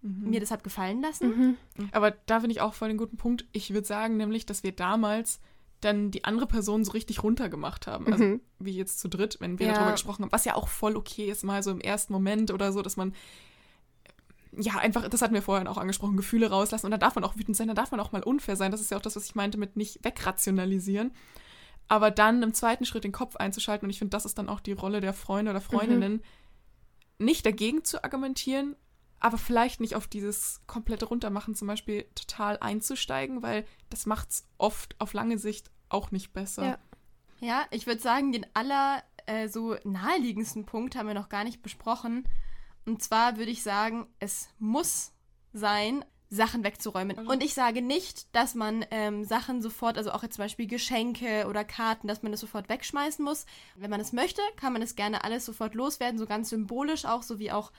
mhm. 0.00 0.30
mir 0.30 0.40
das 0.40 0.50
habe 0.50 0.62
gefallen 0.62 1.02
lassen. 1.02 1.56
Mhm. 1.76 1.88
Aber 1.92 2.10
da 2.10 2.40
finde 2.40 2.52
ich 2.52 2.60
auch 2.60 2.74
voll 2.74 2.88
den 2.88 2.96
guten 2.96 3.16
Punkt. 3.16 3.46
Ich 3.52 3.72
würde 3.72 3.86
sagen 3.86 4.16
nämlich, 4.16 4.46
dass 4.46 4.62
wir 4.62 4.72
damals 4.72 5.40
dann 5.80 6.10
die 6.10 6.24
andere 6.24 6.46
Person 6.46 6.84
so 6.84 6.92
richtig 6.92 7.22
runtergemacht 7.22 7.86
haben. 7.86 8.10
Also 8.10 8.24
mhm. 8.24 8.40
wie 8.58 8.76
jetzt 8.76 9.00
zu 9.00 9.08
dritt, 9.08 9.38
wenn 9.40 9.58
wir 9.58 9.66
ja. 9.66 9.74
darüber 9.74 9.92
gesprochen 9.92 10.22
haben, 10.22 10.32
was 10.32 10.44
ja 10.44 10.54
auch 10.54 10.68
voll 10.68 10.96
okay 10.96 11.30
ist, 11.30 11.42
mal 11.42 11.62
so 11.62 11.70
im 11.70 11.80
ersten 11.80 12.12
Moment 12.12 12.50
oder 12.52 12.72
so, 12.72 12.82
dass 12.82 12.96
man 12.96 13.14
ja, 14.54 14.76
einfach, 14.76 15.08
das 15.08 15.22
hatten 15.22 15.34
wir 15.34 15.42
vorhin 15.42 15.66
auch 15.66 15.78
angesprochen, 15.78 16.16
Gefühle 16.16 16.50
rauslassen 16.50 16.86
und 16.86 16.92
da 16.92 16.98
darf 16.98 17.14
man 17.14 17.24
auch 17.24 17.36
wütend 17.36 17.56
sein, 17.56 17.68
da 17.68 17.74
darf 17.74 17.90
man 17.90 18.00
auch 18.00 18.12
mal 18.12 18.22
unfair 18.22 18.54
sein. 18.54 18.70
Das 18.70 18.82
ist 18.82 18.90
ja 18.90 18.98
auch 18.98 19.02
das, 19.02 19.16
was 19.16 19.24
ich 19.24 19.34
meinte 19.34 19.58
mit 19.58 19.76
nicht 19.76 20.04
wegrationalisieren 20.04 21.12
aber 21.92 22.10
dann 22.10 22.42
im 22.42 22.54
zweiten 22.54 22.86
Schritt 22.86 23.04
den 23.04 23.12
Kopf 23.12 23.36
einzuschalten, 23.36 23.84
und 23.84 23.90
ich 23.90 23.98
finde, 23.98 24.12
das 24.12 24.24
ist 24.24 24.38
dann 24.38 24.48
auch 24.48 24.60
die 24.60 24.72
Rolle 24.72 25.02
der 25.02 25.12
Freunde 25.12 25.50
oder 25.50 25.60
Freundinnen, 25.60 26.22
mhm. 27.18 27.26
nicht 27.26 27.44
dagegen 27.44 27.84
zu 27.84 28.02
argumentieren, 28.02 28.76
aber 29.20 29.36
vielleicht 29.36 29.78
nicht 29.78 29.94
auf 29.94 30.06
dieses 30.06 30.62
komplette 30.66 31.04
Runtermachen 31.04 31.54
zum 31.54 31.68
Beispiel 31.68 32.06
total 32.14 32.56
einzusteigen, 32.58 33.42
weil 33.42 33.66
das 33.90 34.06
macht 34.06 34.30
es 34.30 34.48
oft 34.56 34.98
auf 35.00 35.12
lange 35.12 35.36
Sicht 35.36 35.70
auch 35.90 36.12
nicht 36.12 36.32
besser. 36.32 36.64
Ja, 36.64 36.78
ja 37.40 37.66
ich 37.70 37.86
würde 37.86 38.00
sagen, 38.00 38.32
den 38.32 38.46
aller 38.54 39.02
äh, 39.26 39.48
so 39.48 39.76
naheliegendsten 39.84 40.64
Punkt 40.64 40.96
haben 40.96 41.08
wir 41.08 41.14
noch 41.14 41.28
gar 41.28 41.44
nicht 41.44 41.60
besprochen. 41.60 42.26
Und 42.86 43.02
zwar 43.02 43.36
würde 43.36 43.50
ich 43.50 43.62
sagen, 43.62 44.06
es 44.18 44.48
muss 44.58 45.12
sein, 45.52 46.06
Sachen 46.32 46.64
wegzuräumen. 46.64 47.20
Mhm. 47.20 47.28
Und 47.28 47.42
ich 47.42 47.52
sage 47.52 47.82
nicht, 47.82 48.34
dass 48.34 48.54
man 48.54 48.86
ähm, 48.90 49.22
Sachen 49.22 49.60
sofort, 49.60 49.98
also 49.98 50.12
auch 50.12 50.22
jetzt 50.22 50.36
zum 50.36 50.44
Beispiel 50.44 50.66
Geschenke 50.66 51.46
oder 51.46 51.62
Karten, 51.62 52.08
dass 52.08 52.22
man 52.22 52.32
das 52.32 52.40
sofort 52.40 52.70
wegschmeißen 52.70 53.22
muss. 53.22 53.44
Wenn 53.76 53.90
man 53.90 54.00
es 54.00 54.14
möchte, 54.14 54.40
kann 54.56 54.72
man 54.72 54.80
es 54.80 54.96
gerne 54.96 55.24
alles 55.24 55.44
sofort 55.44 55.74
loswerden, 55.74 56.18
so 56.18 56.24
ganz 56.24 56.48
symbolisch 56.48 57.04
auch, 57.04 57.22
so 57.22 57.38
wie 57.38 57.52
auch, 57.52 57.70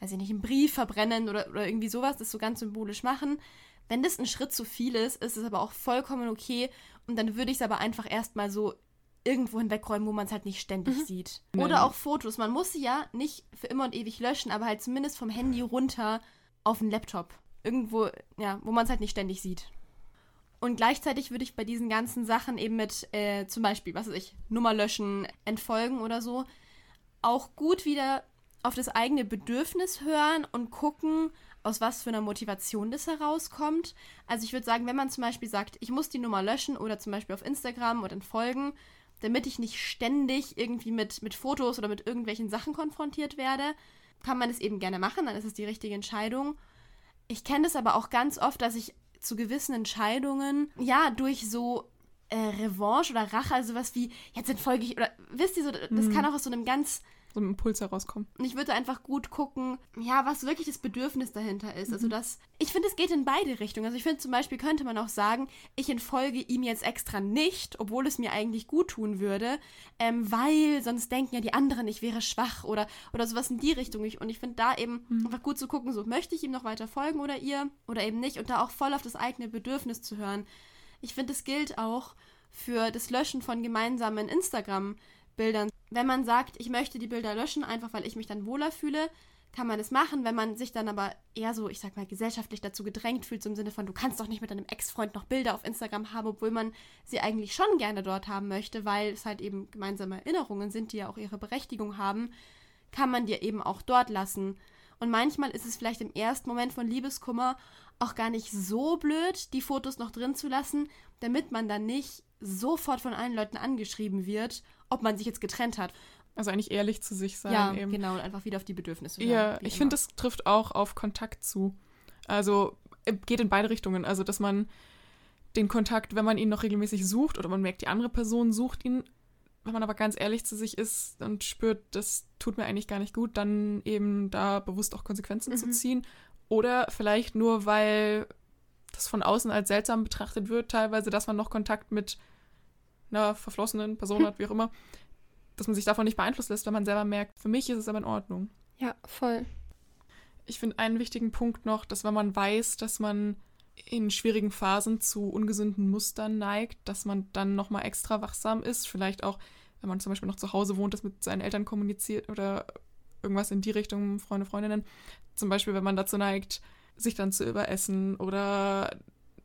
weiß 0.00 0.10
ich 0.10 0.18
nicht, 0.18 0.30
einen 0.30 0.42
Brief 0.42 0.74
verbrennen 0.74 1.28
oder, 1.28 1.48
oder 1.48 1.64
irgendwie 1.64 1.88
sowas, 1.88 2.16
das 2.16 2.32
so 2.32 2.38
ganz 2.38 2.58
symbolisch 2.58 3.04
machen. 3.04 3.40
Wenn 3.88 4.02
das 4.02 4.18
ein 4.18 4.26
Schritt 4.26 4.52
zu 4.52 4.64
viel 4.64 4.96
ist, 4.96 5.22
ist 5.22 5.36
es 5.36 5.44
aber 5.44 5.60
auch 5.60 5.72
vollkommen 5.72 6.28
okay. 6.28 6.68
Und 7.06 7.16
dann 7.16 7.36
würde 7.36 7.52
ich 7.52 7.58
es 7.58 7.62
aber 7.62 7.78
einfach 7.78 8.10
erstmal 8.10 8.50
so 8.50 8.74
irgendwo 9.22 9.60
hinwegräumen, 9.60 10.08
wo 10.08 10.12
man 10.12 10.26
es 10.26 10.32
halt 10.32 10.46
nicht 10.46 10.60
ständig 10.60 10.96
mhm. 10.96 11.04
sieht. 11.04 11.42
Oder 11.56 11.84
auch 11.84 11.94
Fotos. 11.94 12.38
Man 12.38 12.50
muss 12.50 12.72
sie 12.72 12.82
ja 12.82 13.04
nicht 13.12 13.44
für 13.54 13.68
immer 13.68 13.84
und 13.84 13.94
ewig 13.94 14.18
löschen, 14.18 14.50
aber 14.50 14.66
halt 14.66 14.82
zumindest 14.82 15.16
vom 15.16 15.30
Handy 15.30 15.60
runter 15.60 16.20
auf 16.64 16.78
den 16.78 16.90
Laptop 16.90 17.34
irgendwo, 17.62 18.08
ja, 18.38 18.58
wo 18.62 18.72
man 18.72 18.84
es 18.84 18.90
halt 18.90 19.00
nicht 19.00 19.10
ständig 19.10 19.42
sieht. 19.42 19.70
Und 20.60 20.76
gleichzeitig 20.76 21.30
würde 21.30 21.44
ich 21.44 21.56
bei 21.56 21.64
diesen 21.64 21.88
ganzen 21.88 22.26
Sachen 22.26 22.58
eben 22.58 22.76
mit 22.76 23.08
äh, 23.12 23.46
zum 23.46 23.62
Beispiel, 23.62 23.94
was 23.94 24.08
weiß 24.08 24.14
ich, 24.14 24.34
Nummer 24.50 24.74
löschen, 24.74 25.26
entfolgen 25.44 26.00
oder 26.00 26.20
so, 26.20 26.44
auch 27.22 27.56
gut 27.56 27.84
wieder 27.86 28.24
auf 28.62 28.74
das 28.74 28.88
eigene 28.88 29.24
Bedürfnis 29.24 30.02
hören 30.02 30.46
und 30.52 30.70
gucken, 30.70 31.30
aus 31.62 31.80
was 31.80 32.02
für 32.02 32.10
einer 32.10 32.20
Motivation 32.20 32.90
das 32.90 33.06
herauskommt. 33.06 33.94
Also 34.26 34.44
ich 34.44 34.52
würde 34.52 34.66
sagen, 34.66 34.86
wenn 34.86 34.96
man 34.96 35.10
zum 35.10 35.22
Beispiel 35.22 35.48
sagt, 35.48 35.76
ich 35.80 35.90
muss 35.90 36.08
die 36.08 36.18
Nummer 36.18 36.42
löschen 36.42 36.76
oder 36.76 36.98
zum 36.98 37.12
Beispiel 37.12 37.34
auf 37.34 37.44
Instagram 37.44 38.02
oder 38.02 38.12
entfolgen, 38.12 38.72
damit 39.20 39.46
ich 39.46 39.58
nicht 39.58 39.78
ständig 39.78 40.56
irgendwie 40.56 40.90
mit, 40.90 41.22
mit 41.22 41.34
Fotos 41.34 41.78
oder 41.78 41.88
mit 41.88 42.06
irgendwelchen 42.06 42.48
Sachen 42.48 42.72
konfrontiert 42.72 43.36
werde, 43.36 43.74
kann 44.22 44.38
man 44.38 44.50
es 44.50 44.60
eben 44.60 44.78
gerne 44.78 44.98
machen, 44.98 45.26
dann 45.26 45.36
ist 45.36 45.44
es 45.44 45.54
die 45.54 45.64
richtige 45.64 45.94
Entscheidung. 45.94 46.56
Ich 47.30 47.44
kenne 47.44 47.62
das 47.64 47.76
aber 47.76 47.94
auch 47.94 48.10
ganz 48.10 48.38
oft, 48.38 48.60
dass 48.60 48.74
ich 48.74 48.92
zu 49.20 49.36
gewissen 49.36 49.72
Entscheidungen, 49.74 50.72
ja, 50.78 51.10
durch 51.10 51.48
so 51.48 51.88
äh, 52.28 52.36
Revanche 52.36 53.12
oder 53.12 53.32
Rache, 53.32 53.54
also 53.54 53.74
was 53.74 53.94
wie, 53.94 54.10
jetzt 54.32 54.50
entfolge 54.50 54.84
ich, 54.84 54.96
oder 54.96 55.10
wisst 55.30 55.56
ihr 55.56 55.64
so, 55.64 55.70
das 55.70 55.90
Mhm. 55.90 56.12
kann 56.12 56.26
auch 56.26 56.34
aus 56.34 56.42
so 56.44 56.50
einem 56.50 56.64
ganz 56.64 57.02
So 57.32 57.40
ein 57.40 57.50
Impuls 57.50 57.80
herauskommen. 57.80 58.26
und 58.38 58.44
ich 58.44 58.56
würde 58.56 58.72
einfach 58.72 59.02
gut 59.02 59.30
gucken, 59.30 59.78
ja, 60.00 60.26
was 60.26 60.44
wirklich 60.44 60.66
das 60.66 60.78
Bedürfnis 60.78 61.32
dahinter 61.32 61.74
ist. 61.74 61.92
Also 61.92 62.08
das, 62.08 62.38
ich 62.58 62.72
finde, 62.72 62.88
es 62.88 62.96
geht 62.96 63.10
in 63.10 63.24
beide 63.24 63.60
Richtungen. 63.60 63.86
Also 63.86 63.96
ich 63.96 64.02
finde 64.02 64.18
zum 64.18 64.32
Beispiel 64.32 64.58
könnte 64.58 64.84
man 64.84 64.98
auch 64.98 65.08
sagen, 65.08 65.48
ich 65.76 65.88
entfolge 65.90 66.40
ihm 66.40 66.64
jetzt 66.64 66.82
extra 66.82 67.20
nicht, 67.20 67.78
obwohl 67.78 68.06
es 68.06 68.18
mir 68.18 68.32
eigentlich 68.32 68.66
gut 68.66 68.88
tun 68.88 69.20
würde, 69.20 69.58
ähm, 70.00 70.30
weil 70.30 70.82
sonst 70.82 71.12
denken 71.12 71.36
ja 71.36 71.40
die 71.40 71.54
anderen, 71.54 71.86
ich 71.86 72.02
wäre 72.02 72.20
schwach 72.20 72.64
oder, 72.64 72.88
oder 73.12 73.26
sowas 73.26 73.50
in 73.50 73.58
die 73.58 73.72
Richtung. 73.72 74.04
Ich, 74.04 74.20
und 74.20 74.28
ich 74.28 74.40
finde 74.40 74.56
da 74.56 74.74
eben 74.74 75.06
einfach 75.24 75.42
gut 75.42 75.58
zu 75.58 75.68
gucken, 75.68 75.92
so 75.92 76.04
möchte 76.04 76.34
ich 76.34 76.42
ihm 76.42 76.50
noch 76.50 76.64
weiter 76.64 76.88
folgen 76.88 77.20
oder 77.20 77.38
ihr 77.38 77.70
oder 77.86 78.02
eben 78.02 78.18
nicht 78.18 78.38
und 78.38 78.50
da 78.50 78.62
auch 78.62 78.70
voll 78.70 78.92
auf 78.92 79.02
das 79.02 79.14
eigene 79.14 79.48
Bedürfnis 79.48 80.02
zu 80.02 80.16
hören. 80.16 80.46
Ich 81.00 81.14
finde, 81.14 81.32
es 81.32 81.44
gilt 81.44 81.78
auch 81.78 82.14
für 82.50 82.90
das 82.90 83.10
Löschen 83.10 83.42
von 83.42 83.62
gemeinsamen 83.62 84.28
Instagram-Bildern. 84.28 85.70
Wenn 85.90 86.06
man 86.06 86.24
sagt, 86.24 86.56
ich 86.58 86.70
möchte 86.70 86.98
die 86.98 87.08
Bilder 87.08 87.34
löschen, 87.34 87.64
einfach 87.64 87.92
weil 87.92 88.06
ich 88.06 88.16
mich 88.16 88.26
dann 88.26 88.46
wohler 88.46 88.70
fühle, 88.70 89.10
kann 89.52 89.66
man 89.66 89.80
es 89.80 89.90
machen. 89.90 90.24
Wenn 90.24 90.34
man 90.34 90.56
sich 90.56 90.72
dann 90.72 90.88
aber 90.88 91.12
eher 91.34 91.54
so, 91.54 91.68
ich 91.68 91.80
sag 91.80 91.96
mal, 91.96 92.06
gesellschaftlich 92.06 92.60
dazu 92.60 92.84
gedrängt 92.84 93.26
fühlt, 93.26 93.44
im 93.46 93.56
Sinne 93.56 93.70
von, 93.70 93.86
du 93.86 93.92
kannst 93.92 94.20
doch 94.20 94.28
nicht 94.28 94.40
mit 94.40 94.50
deinem 94.50 94.66
Ex-Freund 94.66 95.14
noch 95.14 95.24
Bilder 95.24 95.54
auf 95.54 95.64
Instagram 95.64 96.12
haben, 96.12 96.28
obwohl 96.28 96.50
man 96.50 96.72
sie 97.04 97.20
eigentlich 97.20 97.54
schon 97.54 97.78
gerne 97.78 98.02
dort 98.02 98.28
haben 98.28 98.48
möchte, 98.48 98.84
weil 98.84 99.12
es 99.12 99.26
halt 99.26 99.40
eben 99.40 99.70
gemeinsame 99.70 100.18
Erinnerungen 100.18 100.70
sind, 100.70 100.92
die 100.92 100.98
ja 100.98 101.08
auch 101.08 101.16
ihre 101.16 101.38
Berechtigung 101.38 101.98
haben, 101.98 102.30
kann 102.92 103.10
man 103.10 103.26
dir 103.26 103.42
eben 103.42 103.62
auch 103.62 103.82
dort 103.82 104.10
lassen. 104.10 104.56
Und 105.00 105.10
manchmal 105.10 105.50
ist 105.50 105.66
es 105.66 105.76
vielleicht 105.76 106.00
im 106.00 106.12
ersten 106.12 106.48
Moment 106.48 106.72
von 106.72 106.86
Liebeskummer 106.86 107.56
auch 107.98 108.14
gar 108.14 108.30
nicht 108.30 108.50
so 108.50 108.96
blöd, 108.96 109.52
die 109.52 109.62
Fotos 109.62 109.98
noch 109.98 110.10
drin 110.10 110.34
zu 110.34 110.48
lassen, 110.48 110.88
damit 111.20 111.52
man 111.52 111.68
dann 111.68 111.86
nicht 111.86 112.22
sofort 112.40 113.00
von 113.00 113.12
allen 113.12 113.34
Leuten 113.34 113.56
angeschrieben 113.56 114.26
wird, 114.26 114.62
ob 114.90 115.02
man 115.02 115.16
sich 115.16 115.26
jetzt 115.26 115.40
getrennt 115.40 115.78
hat. 115.78 115.92
Also 116.36 116.50
eigentlich 116.50 116.70
ehrlich 116.70 117.02
zu 117.02 117.14
sich 117.14 117.38
sein 117.38 117.52
ja, 117.52 117.74
eben. 117.74 117.90
genau, 117.90 118.14
und 118.14 118.20
einfach 118.20 118.44
wieder 118.44 118.56
auf 118.56 118.64
die 118.64 118.72
Bedürfnisse. 118.74 119.22
Ja, 119.24 119.58
ich 119.62 119.76
finde, 119.76 119.94
das 119.94 120.08
trifft 120.16 120.46
auch 120.46 120.70
auf 120.70 120.94
Kontakt 120.94 121.42
zu. 121.44 121.74
Also 122.26 122.76
äh, 123.04 123.14
geht 123.14 123.40
in 123.40 123.48
beide 123.48 123.70
Richtungen. 123.70 124.04
Also, 124.04 124.22
dass 124.22 124.38
man 124.40 124.68
den 125.56 125.66
Kontakt, 125.68 126.14
wenn 126.14 126.24
man 126.24 126.38
ihn 126.38 126.48
noch 126.48 126.62
regelmäßig 126.62 127.06
sucht 127.06 127.36
oder 127.38 127.48
man 127.48 127.60
merkt, 127.60 127.82
die 127.82 127.88
andere 127.88 128.08
Person 128.08 128.52
sucht 128.52 128.84
ihn, 128.84 129.02
wenn 129.64 129.72
man 129.72 129.82
aber 129.82 129.94
ganz 129.94 130.14
ehrlich 130.18 130.46
zu 130.46 130.56
sich 130.56 130.78
ist 130.78 131.20
und 131.20 131.44
spürt, 131.44 131.82
das 131.90 132.26
tut 132.38 132.56
mir 132.56 132.64
eigentlich 132.64 132.86
gar 132.86 133.00
nicht 133.00 133.12
gut, 133.14 133.36
dann 133.36 133.82
eben 133.84 134.30
da 134.30 134.60
bewusst 134.60 134.94
auch 134.94 135.04
Konsequenzen 135.04 135.54
zu 135.56 135.66
Mhm. 135.66 135.72
ziehen. 135.72 136.06
Oder 136.48 136.86
vielleicht 136.90 137.34
nur, 137.34 137.66
weil 137.66 138.26
das 138.92 139.08
von 139.08 139.22
außen 139.22 139.50
als 139.50 139.68
seltsam 139.68 140.04
betrachtet 140.04 140.48
wird, 140.48 140.70
teilweise, 140.70 141.10
dass 141.10 141.26
man 141.26 141.36
noch 141.36 141.50
Kontakt 141.50 141.92
mit 141.92 142.16
einer 143.10 143.34
verflossenen 143.34 143.96
Person 143.96 144.24
hat, 144.26 144.38
wie 144.38 144.46
auch 144.46 144.50
immer, 144.50 144.70
dass 145.56 145.66
man 145.66 145.74
sich 145.74 145.84
davon 145.84 146.04
nicht 146.04 146.16
beeinflussen 146.16 146.52
lässt, 146.52 146.66
wenn 146.66 146.72
man 146.72 146.84
selber 146.84 147.04
merkt, 147.04 147.38
für 147.38 147.48
mich 147.48 147.68
ist 147.68 147.78
es 147.78 147.88
aber 147.88 147.98
in 147.98 148.04
Ordnung. 148.04 148.50
Ja, 148.78 148.94
voll. 149.04 149.44
Ich 150.46 150.58
finde 150.58 150.78
einen 150.78 150.98
wichtigen 150.98 151.32
Punkt 151.32 151.66
noch, 151.66 151.84
dass 151.84 152.02
wenn 152.02 152.14
man 152.14 152.34
weiß, 152.34 152.76
dass 152.76 152.98
man 152.98 153.36
in 153.84 154.10
schwierigen 154.10 154.50
Phasen 154.50 155.00
zu 155.00 155.28
ungesunden 155.28 155.90
Mustern 155.90 156.38
neigt, 156.38 156.78
dass 156.86 157.04
man 157.04 157.28
dann 157.32 157.54
nochmal 157.54 157.84
extra 157.84 158.20
wachsam 158.20 158.62
ist. 158.62 158.88
Vielleicht 158.88 159.22
auch, 159.22 159.38
wenn 159.80 159.88
man 159.88 160.00
zum 160.00 160.10
Beispiel 160.10 160.26
noch 160.26 160.36
zu 160.36 160.52
Hause 160.52 160.76
wohnt, 160.76 160.94
das 160.94 161.02
mit 161.02 161.22
seinen 161.22 161.40
Eltern 161.40 161.64
kommuniziert 161.64 162.28
oder 162.28 162.66
irgendwas 163.22 163.50
in 163.50 163.60
die 163.60 163.70
Richtung, 163.70 164.18
Freunde, 164.18 164.46
Freundinnen. 164.46 164.84
Zum 165.34 165.48
Beispiel, 165.48 165.74
wenn 165.74 165.84
man 165.84 165.96
dazu 165.96 166.18
neigt, 166.18 166.60
sich 166.96 167.14
dann 167.14 167.32
zu 167.32 167.48
überessen 167.48 168.16
oder 168.16 168.90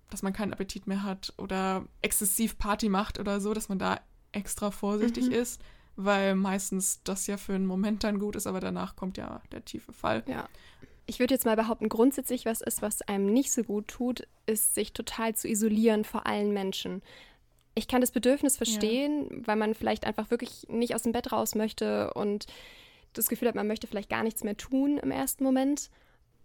dass 0.10 0.22
man 0.24 0.34
keinen 0.34 0.54
Appetit 0.54 0.88
mehr 0.88 1.04
hat 1.04 1.34
oder 1.38 1.86
exzessiv 2.02 2.58
Party 2.58 2.90
macht 2.90 3.20
oder 3.20 3.40
so, 3.42 3.54
dass 3.54 3.70
man 3.70 3.80
da 3.80 4.00
extra 4.32 4.72
vorsichtig 4.72 5.28
Mhm. 5.28 5.32
ist, 5.34 5.62
weil 5.96 6.36
meistens 6.36 7.02
das 7.04 7.26
ja 7.28 7.38
für 7.38 7.54
einen 7.56 7.66
Moment 7.66 8.04
dann 8.04 8.20
gut 8.20 8.36
ist, 8.36 8.48
aber 8.48 8.60
danach 8.60 8.96
kommt 8.96 9.18
ja 9.18 9.42
der 9.52 9.64
tiefe 9.66 9.94
Fall. 9.94 10.24
Ja. 10.28 10.48
Ich 11.08 11.20
würde 11.20 11.34
jetzt 11.34 11.46
mal 11.46 11.56
behaupten, 11.56 11.88
grundsätzlich, 11.88 12.46
was 12.46 12.62
ist, 12.62 12.82
was 12.82 13.02
einem 13.04 13.32
nicht 13.32 13.52
so 13.52 13.64
gut 13.64 13.88
tut, 13.88 14.28
ist, 14.46 14.74
sich 14.76 14.92
total 14.92 15.36
zu 15.36 15.48
isolieren 15.48 16.04
vor 16.04 16.26
allen 16.26 16.52
Menschen. 16.52 17.02
Ich 17.76 17.88
kann 17.88 18.02
das 18.02 18.12
Bedürfnis 18.12 18.58
verstehen, 18.58 19.44
weil 19.46 19.56
man 19.56 19.74
vielleicht 19.76 20.06
einfach 20.06 20.32
wirklich 20.32 20.66
nicht 20.70 20.96
aus 20.96 21.04
dem 21.04 21.12
Bett 21.12 21.32
raus 21.32 21.56
möchte 21.56 22.14
und 22.14 22.48
das 23.14 23.28
Gefühl 23.28 23.48
hat, 23.48 23.56
man 23.56 23.68
möchte 23.68 23.88
vielleicht 23.88 24.10
gar 24.10 24.24
nichts 24.24 24.44
mehr 24.44 24.58
tun 24.58 24.98
im 24.98 25.12
ersten 25.12 25.44
Moment. 25.44 25.90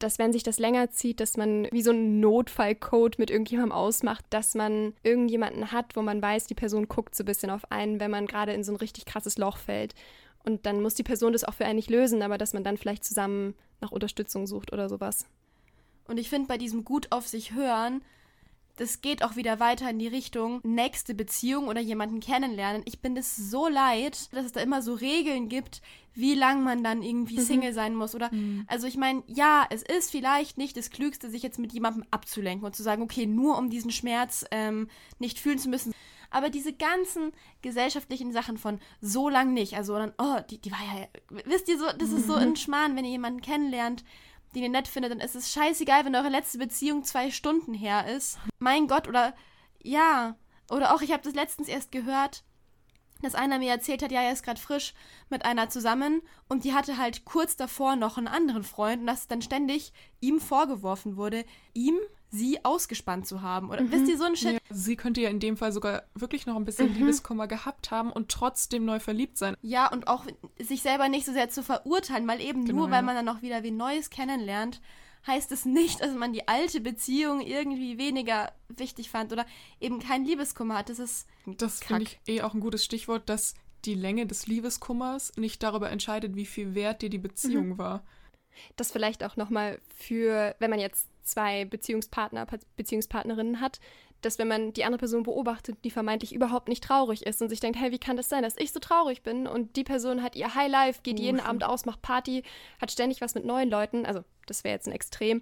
Dass 0.01 0.19
wenn 0.19 0.33
sich 0.33 0.43
das 0.43 0.59
länger 0.59 0.91
zieht, 0.91 1.21
dass 1.21 1.37
man 1.37 1.69
wie 1.71 1.83
so 1.83 1.91
einen 1.91 2.19
Notfallcode 2.19 3.19
mit 3.19 3.31
irgendjemandem 3.31 3.73
ausmacht, 3.73 4.25
dass 4.31 4.57
man 4.57 4.95
irgendjemanden 5.05 5.71
hat, 5.71 5.95
wo 5.95 6.03
man 6.03 6.21
weiß, 6.21 6.47
die 6.47 6.55
Person 6.55 6.89
guckt 6.89 7.15
so 7.15 7.23
ein 7.23 7.27
bisschen 7.27 7.51
auf 7.51 7.71
einen, 7.71 8.01
wenn 8.01 8.11
man 8.11 8.27
gerade 8.27 8.53
in 8.53 8.65
so 8.65 8.73
ein 8.73 8.77
richtig 8.77 9.05
krasses 9.05 9.39
Loch 9.39 9.59
fällt. 9.59 9.95
Und 10.43 10.67
dann 10.67 10.83
muss 10.83 10.95
die 10.95 11.03
Person 11.03 11.33
das 11.33 11.45
auch 11.45 11.55
für 11.55 11.67
einen 11.67 11.77
nicht 11.77 11.91
lösen, 11.91 12.23
aber 12.23 12.39
dass 12.39 12.55
man 12.55 12.65
dann 12.65 12.79
vielleicht 12.79 13.05
zusammen 13.05 13.55
nach 13.81 13.93
Unterstützung 13.93 14.47
sucht 14.47 14.73
oder 14.73 14.89
sowas. 14.89 15.27
Und 16.09 16.19
ich 16.19 16.29
finde 16.29 16.49
bei 16.49 16.59
diesem 16.59 16.85
gut 16.85 17.13
auf 17.13 17.29
sich 17.29 17.55
hören, 17.55 18.03
das 18.81 19.03
geht 19.03 19.23
auch 19.23 19.37
wieder 19.37 19.61
weiter 19.61 19.91
in 19.91 19.99
die 19.99 20.09
Richtung 20.09 20.61
nächste 20.65 21.15
Beziehung 21.15 21.69
oder 21.69 21.83
jemanden 21.83 22.19
kennenlernen. 22.21 22.81
Ich 22.87 23.01
bin 23.03 23.15
es 23.15 23.37
so 23.37 23.69
leid, 23.69 24.33
dass 24.33 24.47
es 24.47 24.53
da 24.53 24.61
immer 24.61 24.81
so 24.81 24.95
Regeln 24.95 25.51
gibt, 25.51 25.83
wie 26.15 26.35
lang 26.35 26.65
man 26.65 26.83
dann 26.83 27.03
irgendwie 27.03 27.37
Mhm. 27.37 27.43
Single 27.43 27.73
sein 27.75 27.95
muss 27.95 28.15
oder 28.15 28.31
also 28.69 28.87
ich 28.87 28.97
meine, 28.97 29.23
ja, 29.27 29.67
es 29.69 29.83
ist 29.83 30.11
vielleicht 30.11 30.57
nicht 30.57 30.79
das 30.79 30.89
Klügste, 30.89 31.29
sich 31.29 31.43
jetzt 31.43 31.59
mit 31.59 31.75
jemandem 31.75 32.05
abzulenken 32.11 32.65
und 32.65 32.75
zu 32.75 32.83
sagen, 32.83 33.03
okay, 33.03 33.27
nur 33.27 33.59
um 33.59 33.69
diesen 33.69 33.91
Schmerz 33.91 34.47
ähm, 34.51 34.89
nicht 35.19 35.39
fühlen 35.39 35.59
zu 35.59 35.69
müssen. 35.69 35.93
Aber 36.31 36.49
diese 36.49 36.73
ganzen 36.73 37.33
gesellschaftlichen 37.61 38.33
Sachen 38.33 38.57
von 38.57 38.79
so 39.03 39.29
lang 39.29 39.53
nicht, 39.53 39.75
also 39.77 39.95
dann, 39.97 40.15
oh, 40.17 40.39
die, 40.49 40.59
die 40.59 40.73
war 40.73 40.79
ja, 40.79 41.07
wisst 41.45 41.69
ihr 41.69 41.79
so, 41.79 41.85
das 41.99 42.13
ist 42.13 42.27
so 42.27 42.35
ein 42.35 42.57
Schmarrn, 42.57 42.97
wenn 42.97 43.05
ihr 43.05 43.11
jemanden 43.11 43.43
kennenlernt, 43.43 44.05
den 44.55 44.63
ihr 44.63 44.69
nett 44.69 44.89
findet, 44.89 45.13
dann 45.13 45.21
ist 45.21 45.37
es 45.37 45.53
scheißegal, 45.53 46.05
wenn 46.05 46.17
eure 46.17 46.29
letzte 46.29 46.59
Beziehung 46.59 47.05
zwei 47.05 47.31
Stunden 47.31 47.75
her 47.75 48.07
ist. 48.07 48.39
Mein 48.59 48.89
Gott, 48.89 49.09
oder 49.09 49.35
ja, 49.83 50.37
oder 50.71 50.95
auch, 50.95 51.03
ich 51.03 51.13
habe 51.13 51.23
das 51.23 51.35
letztens 51.35 51.69
erst 51.69 51.93
gehört, 51.93 52.45
dass 53.23 53.35
einer 53.35 53.59
mir 53.59 53.71
erzählt 53.71 54.03
hat, 54.03 54.13
ja, 54.13 54.23
er 54.23 54.33
ist 54.33 54.43
gerade 54.43 54.61
frisch 54.61 54.95
mit 55.29 55.45
einer 55.45 55.69
zusammen 55.69 56.23
und 56.49 56.65
die 56.65 56.75
hatte 56.75 56.97
halt 56.97 57.25
kurz 57.25 57.57
davor 57.57 57.97
noch 57.97 58.17
einen 58.17 58.29
anderen 58.29 58.65
Freund 58.65 59.03
und 59.03 59.07
dass 59.07 59.29
dann 59.29 59.43
ständig 59.43 59.93
ihm 60.21 60.41
vorgeworfen 60.41 61.17
wurde, 61.17 61.45
ihm 61.75 61.99
sie 62.31 62.65
ausgespannt 62.65 63.27
zu 63.27 63.43
haben. 63.43 63.71
Oder 63.71 63.91
wisst 63.91 64.09
ihr 64.09 64.17
so 64.17 64.25
ein 64.25 64.37
Shit? 64.37 64.55
Ja, 64.55 64.59
sie 64.71 64.97
könnte 64.97 65.21
ja 65.21 65.31
in 65.31 65.41
dem 65.41 65.57
Fall 65.57 65.73
sogar 65.73 66.05
wirklich 66.15 66.47
noch 66.47 66.57
ein 66.57 66.65
bisschen 66.65 66.95
Liebeskummer 66.95 67.47
gehabt 67.47 67.91
haben 67.91 68.13
und 68.13 68.31
trotzdem 68.31 68.85
neu 68.85 69.01
verliebt 69.01 69.37
sein. 69.37 69.57
Ja, 69.63 69.91
und 69.91 70.07
auch 70.09 70.25
sich 70.59 70.83
selber 70.83 71.09
nicht 71.09 71.27
so 71.27 71.33
sehr 71.33 71.51
zu 71.51 71.63
verurteilen, 71.63 72.27
weil 72.29 72.41
eben 72.41 72.65
Genau, 72.65 72.81
nur, 72.81 72.91
weil 72.91 72.99
ja. 72.99 73.03
man 73.03 73.17
dann 73.17 73.25
noch 73.25 73.43
wieder 73.43 73.63
wie 73.63 73.73
Neues 73.73 74.11
kennenlernt, 74.11 74.81
heißt 75.27 75.53
es 75.53 75.65
nicht, 75.65 76.01
dass 76.01 76.15
man 76.15 76.33
die 76.33 76.49
alte 76.49 76.81
Beziehung 76.81 77.41
irgendwie 77.41 77.99
weniger 77.99 78.53
wichtig 78.69 79.11
fand 79.11 79.33
oder 79.33 79.45
eben 79.81 79.99
keinen 79.99 80.25
Liebeskummer 80.25 80.79
hat. 80.79 80.89
Das 80.89 80.99
ist 80.99 81.27
Das 81.47 81.81
finde 81.81 82.05
ich 82.05 82.21
eh 82.27 82.43
auch 82.43 82.55
ein 82.55 82.61
gutes 82.61 82.85
Stichwort, 82.85 83.29
dass 83.29 83.55
die 83.85 83.95
Länge 83.95 84.27
des 84.27 84.47
Liebeskummers 84.47 85.33
nicht 85.37 85.63
darüber 85.63 85.91
entscheidet, 85.91 86.37
wie 86.37 86.47
viel 86.47 86.75
wert 86.75 87.03
dir 87.03 87.11
die 87.11 87.19
Beziehung 87.19 87.77
war. 87.79 88.05
Das 88.77 88.93
vielleicht 88.93 89.25
auch 89.25 89.37
nochmal 89.37 89.79
für, 89.97 90.55
wenn 90.59 90.71
man 90.71 90.81
jetzt 90.81 91.09
zwei 91.23 91.65
Beziehungspartner, 91.65 92.47
Pa- 92.47 92.59
Beziehungspartnerinnen 92.77 93.61
hat, 93.61 93.81
dass 94.23 94.39
wenn 94.39 94.49
man 94.49 94.73
die 94.75 94.85
andere 94.85 94.99
Person 94.99 95.23
beobachtet, 95.23 95.79
die 95.85 95.91
vermeintlich 95.91 96.35
überhaupt 96.35 96.69
nicht 96.69 96.85
traurig 96.85 97.25
ist 97.27 97.41
und 97.41 97.49
sich 97.49 97.61
denkt, 97.61 97.79
hey, 97.81 97.91
wie 97.91 97.99
kann 97.99 98.17
das 98.19 98.29
sein, 98.29 98.43
dass 98.43 98.57
ich 98.59 98.71
so 98.73 98.79
traurig 98.79 99.23
bin 99.23 99.47
und 99.47 99.77
die 99.77 99.85
Person 99.85 100.23
hat 100.23 100.37
ihr 100.37 100.55
Highlife, 100.55 101.01
geht 101.03 101.19
Oh, 101.19 101.23
jeden. 101.23 101.41
Abend 101.41 101.65
aus, 101.65 101.87
macht 101.87 102.03
Party, 102.03 102.43
hat 102.81 102.91
ständig 102.91 103.21
was 103.23 103.35
mit 103.35 103.47
neuen 103.47 103.71
Leuten, 103.71 104.05
also 104.05 104.23
das 104.47 104.63
wäre 104.63 104.75
jetzt 104.75 104.87
ein 104.89 104.93
Extrem. 104.93 105.41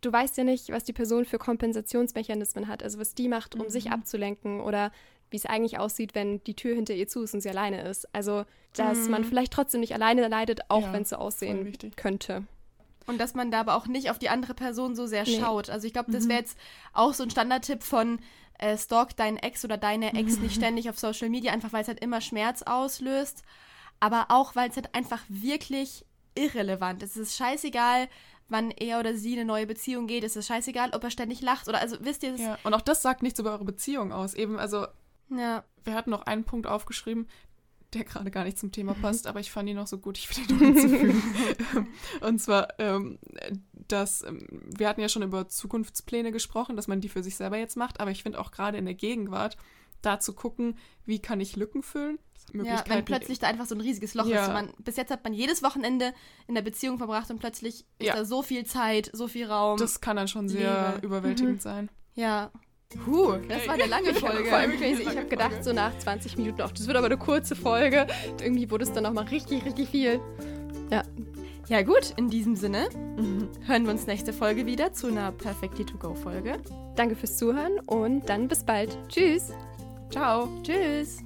Du 0.00 0.12
weißt 0.12 0.36
ja 0.36 0.42
nicht, 0.44 0.70
was 0.70 0.82
die 0.84 0.92
Person 0.92 1.24
für 1.26 1.38
Kompensationsmechanismen 1.38 2.68
hat, 2.68 2.82
also 2.82 2.98
was 2.98 3.14
die 3.14 3.28
macht, 3.28 3.54
um 3.54 3.68
sich 3.68 3.90
abzulenken 3.90 4.60
oder 4.60 4.92
wie 5.30 5.36
es 5.36 5.46
eigentlich 5.46 5.78
aussieht, 5.78 6.14
wenn 6.14 6.42
die 6.44 6.54
Tür 6.54 6.74
hinter 6.74 6.94
ihr 6.94 7.06
zu 7.06 7.22
ist 7.22 7.34
und 7.34 7.40
sie 7.42 7.50
alleine 7.50 7.82
ist. 7.82 8.12
Also, 8.14 8.44
dass 8.74 9.08
man 9.08 9.24
vielleicht 9.24 9.52
trotzdem 9.52 9.80
nicht 9.80 9.92
alleine 9.94 10.26
leidet, 10.28 10.62
auch 10.70 10.82
Ja, 10.82 10.92
wenn 10.92 11.02
es 11.02 11.10
so 11.10 11.16
aussehen 11.16 11.76
könnte. 11.96 12.44
Und 13.08 13.18
dass 13.18 13.34
man 13.34 13.50
da 13.50 13.60
aber 13.60 13.74
auch 13.74 13.86
nicht 13.86 14.10
auf 14.10 14.18
die 14.18 14.28
andere 14.28 14.54
Person 14.54 14.94
so 14.94 15.06
sehr 15.06 15.24
Nee. 15.24 15.40
schaut. 15.40 15.70
Also 15.70 15.86
ich 15.86 15.92
glaube, 15.92 16.12
das 16.12 16.28
wäre 16.28 16.40
jetzt 16.40 16.58
auch 16.92 17.14
so 17.14 17.22
ein 17.24 17.30
Standardtipp 17.30 17.82
von 17.82 18.20
äh, 18.58 18.76
stalk 18.76 19.16
deinen 19.16 19.36
Ex 19.38 19.64
oder 19.64 19.76
deine 19.76 20.14
Ex 20.14 20.38
nicht 20.38 20.54
ständig 20.56 20.90
auf 20.90 20.98
Social 20.98 21.28
Media, 21.28 21.52
einfach 21.52 21.72
weil 21.72 21.82
es 21.82 21.88
halt 21.88 22.00
immer 22.00 22.20
Schmerz 22.20 22.62
auslöst. 22.62 23.42
Aber 24.00 24.26
auch, 24.28 24.54
weil 24.54 24.70
es 24.70 24.76
halt 24.76 24.94
einfach 24.94 25.22
wirklich 25.28 26.04
irrelevant 26.34 27.02
ist. 27.02 27.16
Es 27.16 27.28
ist 27.30 27.36
scheißegal, 27.36 28.08
wann 28.48 28.70
er 28.70 29.00
oder 29.00 29.14
sie 29.14 29.34
eine 29.34 29.44
neue 29.44 29.66
Beziehung 29.66 30.06
geht. 30.06 30.24
Es 30.24 30.36
ist 30.36 30.46
scheißegal, 30.46 30.90
ob 30.94 31.02
er 31.04 31.10
ständig 31.10 31.40
lacht. 31.40 31.68
Oder 31.68 31.80
also 31.80 31.96
wisst 32.00 32.22
ihr, 32.22 32.34
Ja. 32.36 32.58
Und 32.62 32.74
auch 32.74 32.80
das 32.80 33.02
sagt 33.02 33.22
nichts 33.22 33.38
über 33.38 33.52
eure 33.52 33.64
Beziehung 33.64 34.12
aus. 34.12 34.34
Eben, 34.34 34.58
also 34.58 34.86
ja. 35.30 35.64
wir 35.84 35.94
hatten 35.94 36.10
noch 36.10 36.22
einen 36.22 36.44
Punkt 36.44 36.66
aufgeschrieben, 36.66 37.28
der 37.94 38.04
gerade 38.04 38.30
gar 38.30 38.44
nicht 38.44 38.58
zum 38.58 38.72
Thema 38.72 38.94
passt, 38.94 39.26
aber 39.26 39.40
ich 39.40 39.50
fand 39.50 39.68
ihn 39.68 39.76
noch 39.76 39.86
so 39.86 39.98
gut, 39.98 40.18
ich 40.18 40.28
will 40.30 40.44
ihn 40.44 40.56
noch 40.56 40.80
hinzufügen. 40.80 41.22
Und 42.20 42.38
zwar, 42.38 42.68
ähm, 42.78 43.18
dass 43.72 44.22
ähm, 44.22 44.46
wir 44.50 44.88
hatten 44.88 45.00
ja 45.00 45.08
schon 45.08 45.22
über 45.22 45.48
Zukunftspläne 45.48 46.30
gesprochen, 46.32 46.76
dass 46.76 46.88
man 46.88 47.00
die 47.00 47.08
für 47.08 47.22
sich 47.22 47.36
selber 47.36 47.56
jetzt 47.56 47.76
macht, 47.76 48.00
aber 48.00 48.10
ich 48.10 48.22
finde 48.22 48.40
auch 48.40 48.50
gerade 48.50 48.78
in 48.78 48.84
der 48.84 48.94
Gegenwart 48.94 49.56
da 50.02 50.20
zu 50.20 50.32
gucken, 50.32 50.76
wie 51.06 51.18
kann 51.18 51.40
ich 51.40 51.56
Lücken 51.56 51.82
füllen. 51.82 52.18
Ja, 52.54 52.82
wenn 52.86 53.04
plötzlich 53.04 53.38
da 53.38 53.46
einfach 53.46 53.66
so 53.66 53.74
ein 53.74 53.80
riesiges 53.80 54.14
Loch 54.14 54.26
ja. 54.26 54.46
ist. 54.46 54.52
Man, 54.52 54.72
bis 54.78 54.96
jetzt 54.96 55.10
hat 55.10 55.22
man 55.22 55.34
jedes 55.34 55.62
Wochenende 55.62 56.14
in 56.46 56.54
der 56.54 56.62
Beziehung 56.62 56.96
verbracht 56.96 57.30
und 57.30 57.40
plötzlich 57.40 57.84
ist 57.98 58.06
ja. 58.06 58.14
da 58.14 58.24
so 58.24 58.42
viel 58.42 58.64
Zeit, 58.64 59.10
so 59.12 59.28
viel 59.28 59.46
Raum. 59.46 59.78
Das 59.78 60.00
kann 60.00 60.16
dann 60.16 60.28
schon 60.28 60.48
sehr 60.48 60.94
Liebe. 60.94 61.06
überwältigend 61.06 61.56
mhm. 61.56 61.60
sein. 61.60 61.90
Ja. 62.14 62.50
Puh, 63.04 63.34
das 63.48 63.66
war 63.68 63.74
eine 63.74 63.86
lange 63.86 64.14
Folge. 64.14 64.46
Vor 64.46 64.58
allem 64.58 64.78
crazy. 64.78 65.02
Ich 65.02 65.16
habe 65.16 65.26
gedacht, 65.26 65.62
so 65.62 65.72
nach 65.72 65.96
20 65.98 66.38
Minuten, 66.38 66.62
auch 66.62 66.72
das 66.72 66.86
wird 66.86 66.96
aber 66.96 67.06
eine 67.06 67.18
kurze 67.18 67.54
Folge. 67.54 68.06
Irgendwie 68.40 68.70
wurde 68.70 68.84
es 68.84 68.92
dann 68.92 69.02
nochmal 69.02 69.24
richtig, 69.24 69.64
richtig 69.64 69.88
viel. 69.88 70.20
Ja. 70.90 71.02
Ja, 71.68 71.82
gut, 71.82 72.14
in 72.16 72.30
diesem 72.30 72.56
Sinne 72.56 72.88
hören 73.66 73.84
wir 73.84 73.90
uns 73.90 74.06
nächste 74.06 74.32
Folge 74.32 74.64
wieder 74.64 74.94
zu 74.94 75.08
einer 75.08 75.32
Perfectly 75.32 75.84
to 75.84 75.98
Go 75.98 76.14
Folge. 76.14 76.56
Danke 76.96 77.14
fürs 77.14 77.36
Zuhören 77.36 77.78
und 77.80 78.26
dann 78.26 78.48
bis 78.48 78.64
bald. 78.64 78.96
Tschüss. 79.08 79.52
Ciao. 80.10 80.48
Tschüss. 80.62 81.18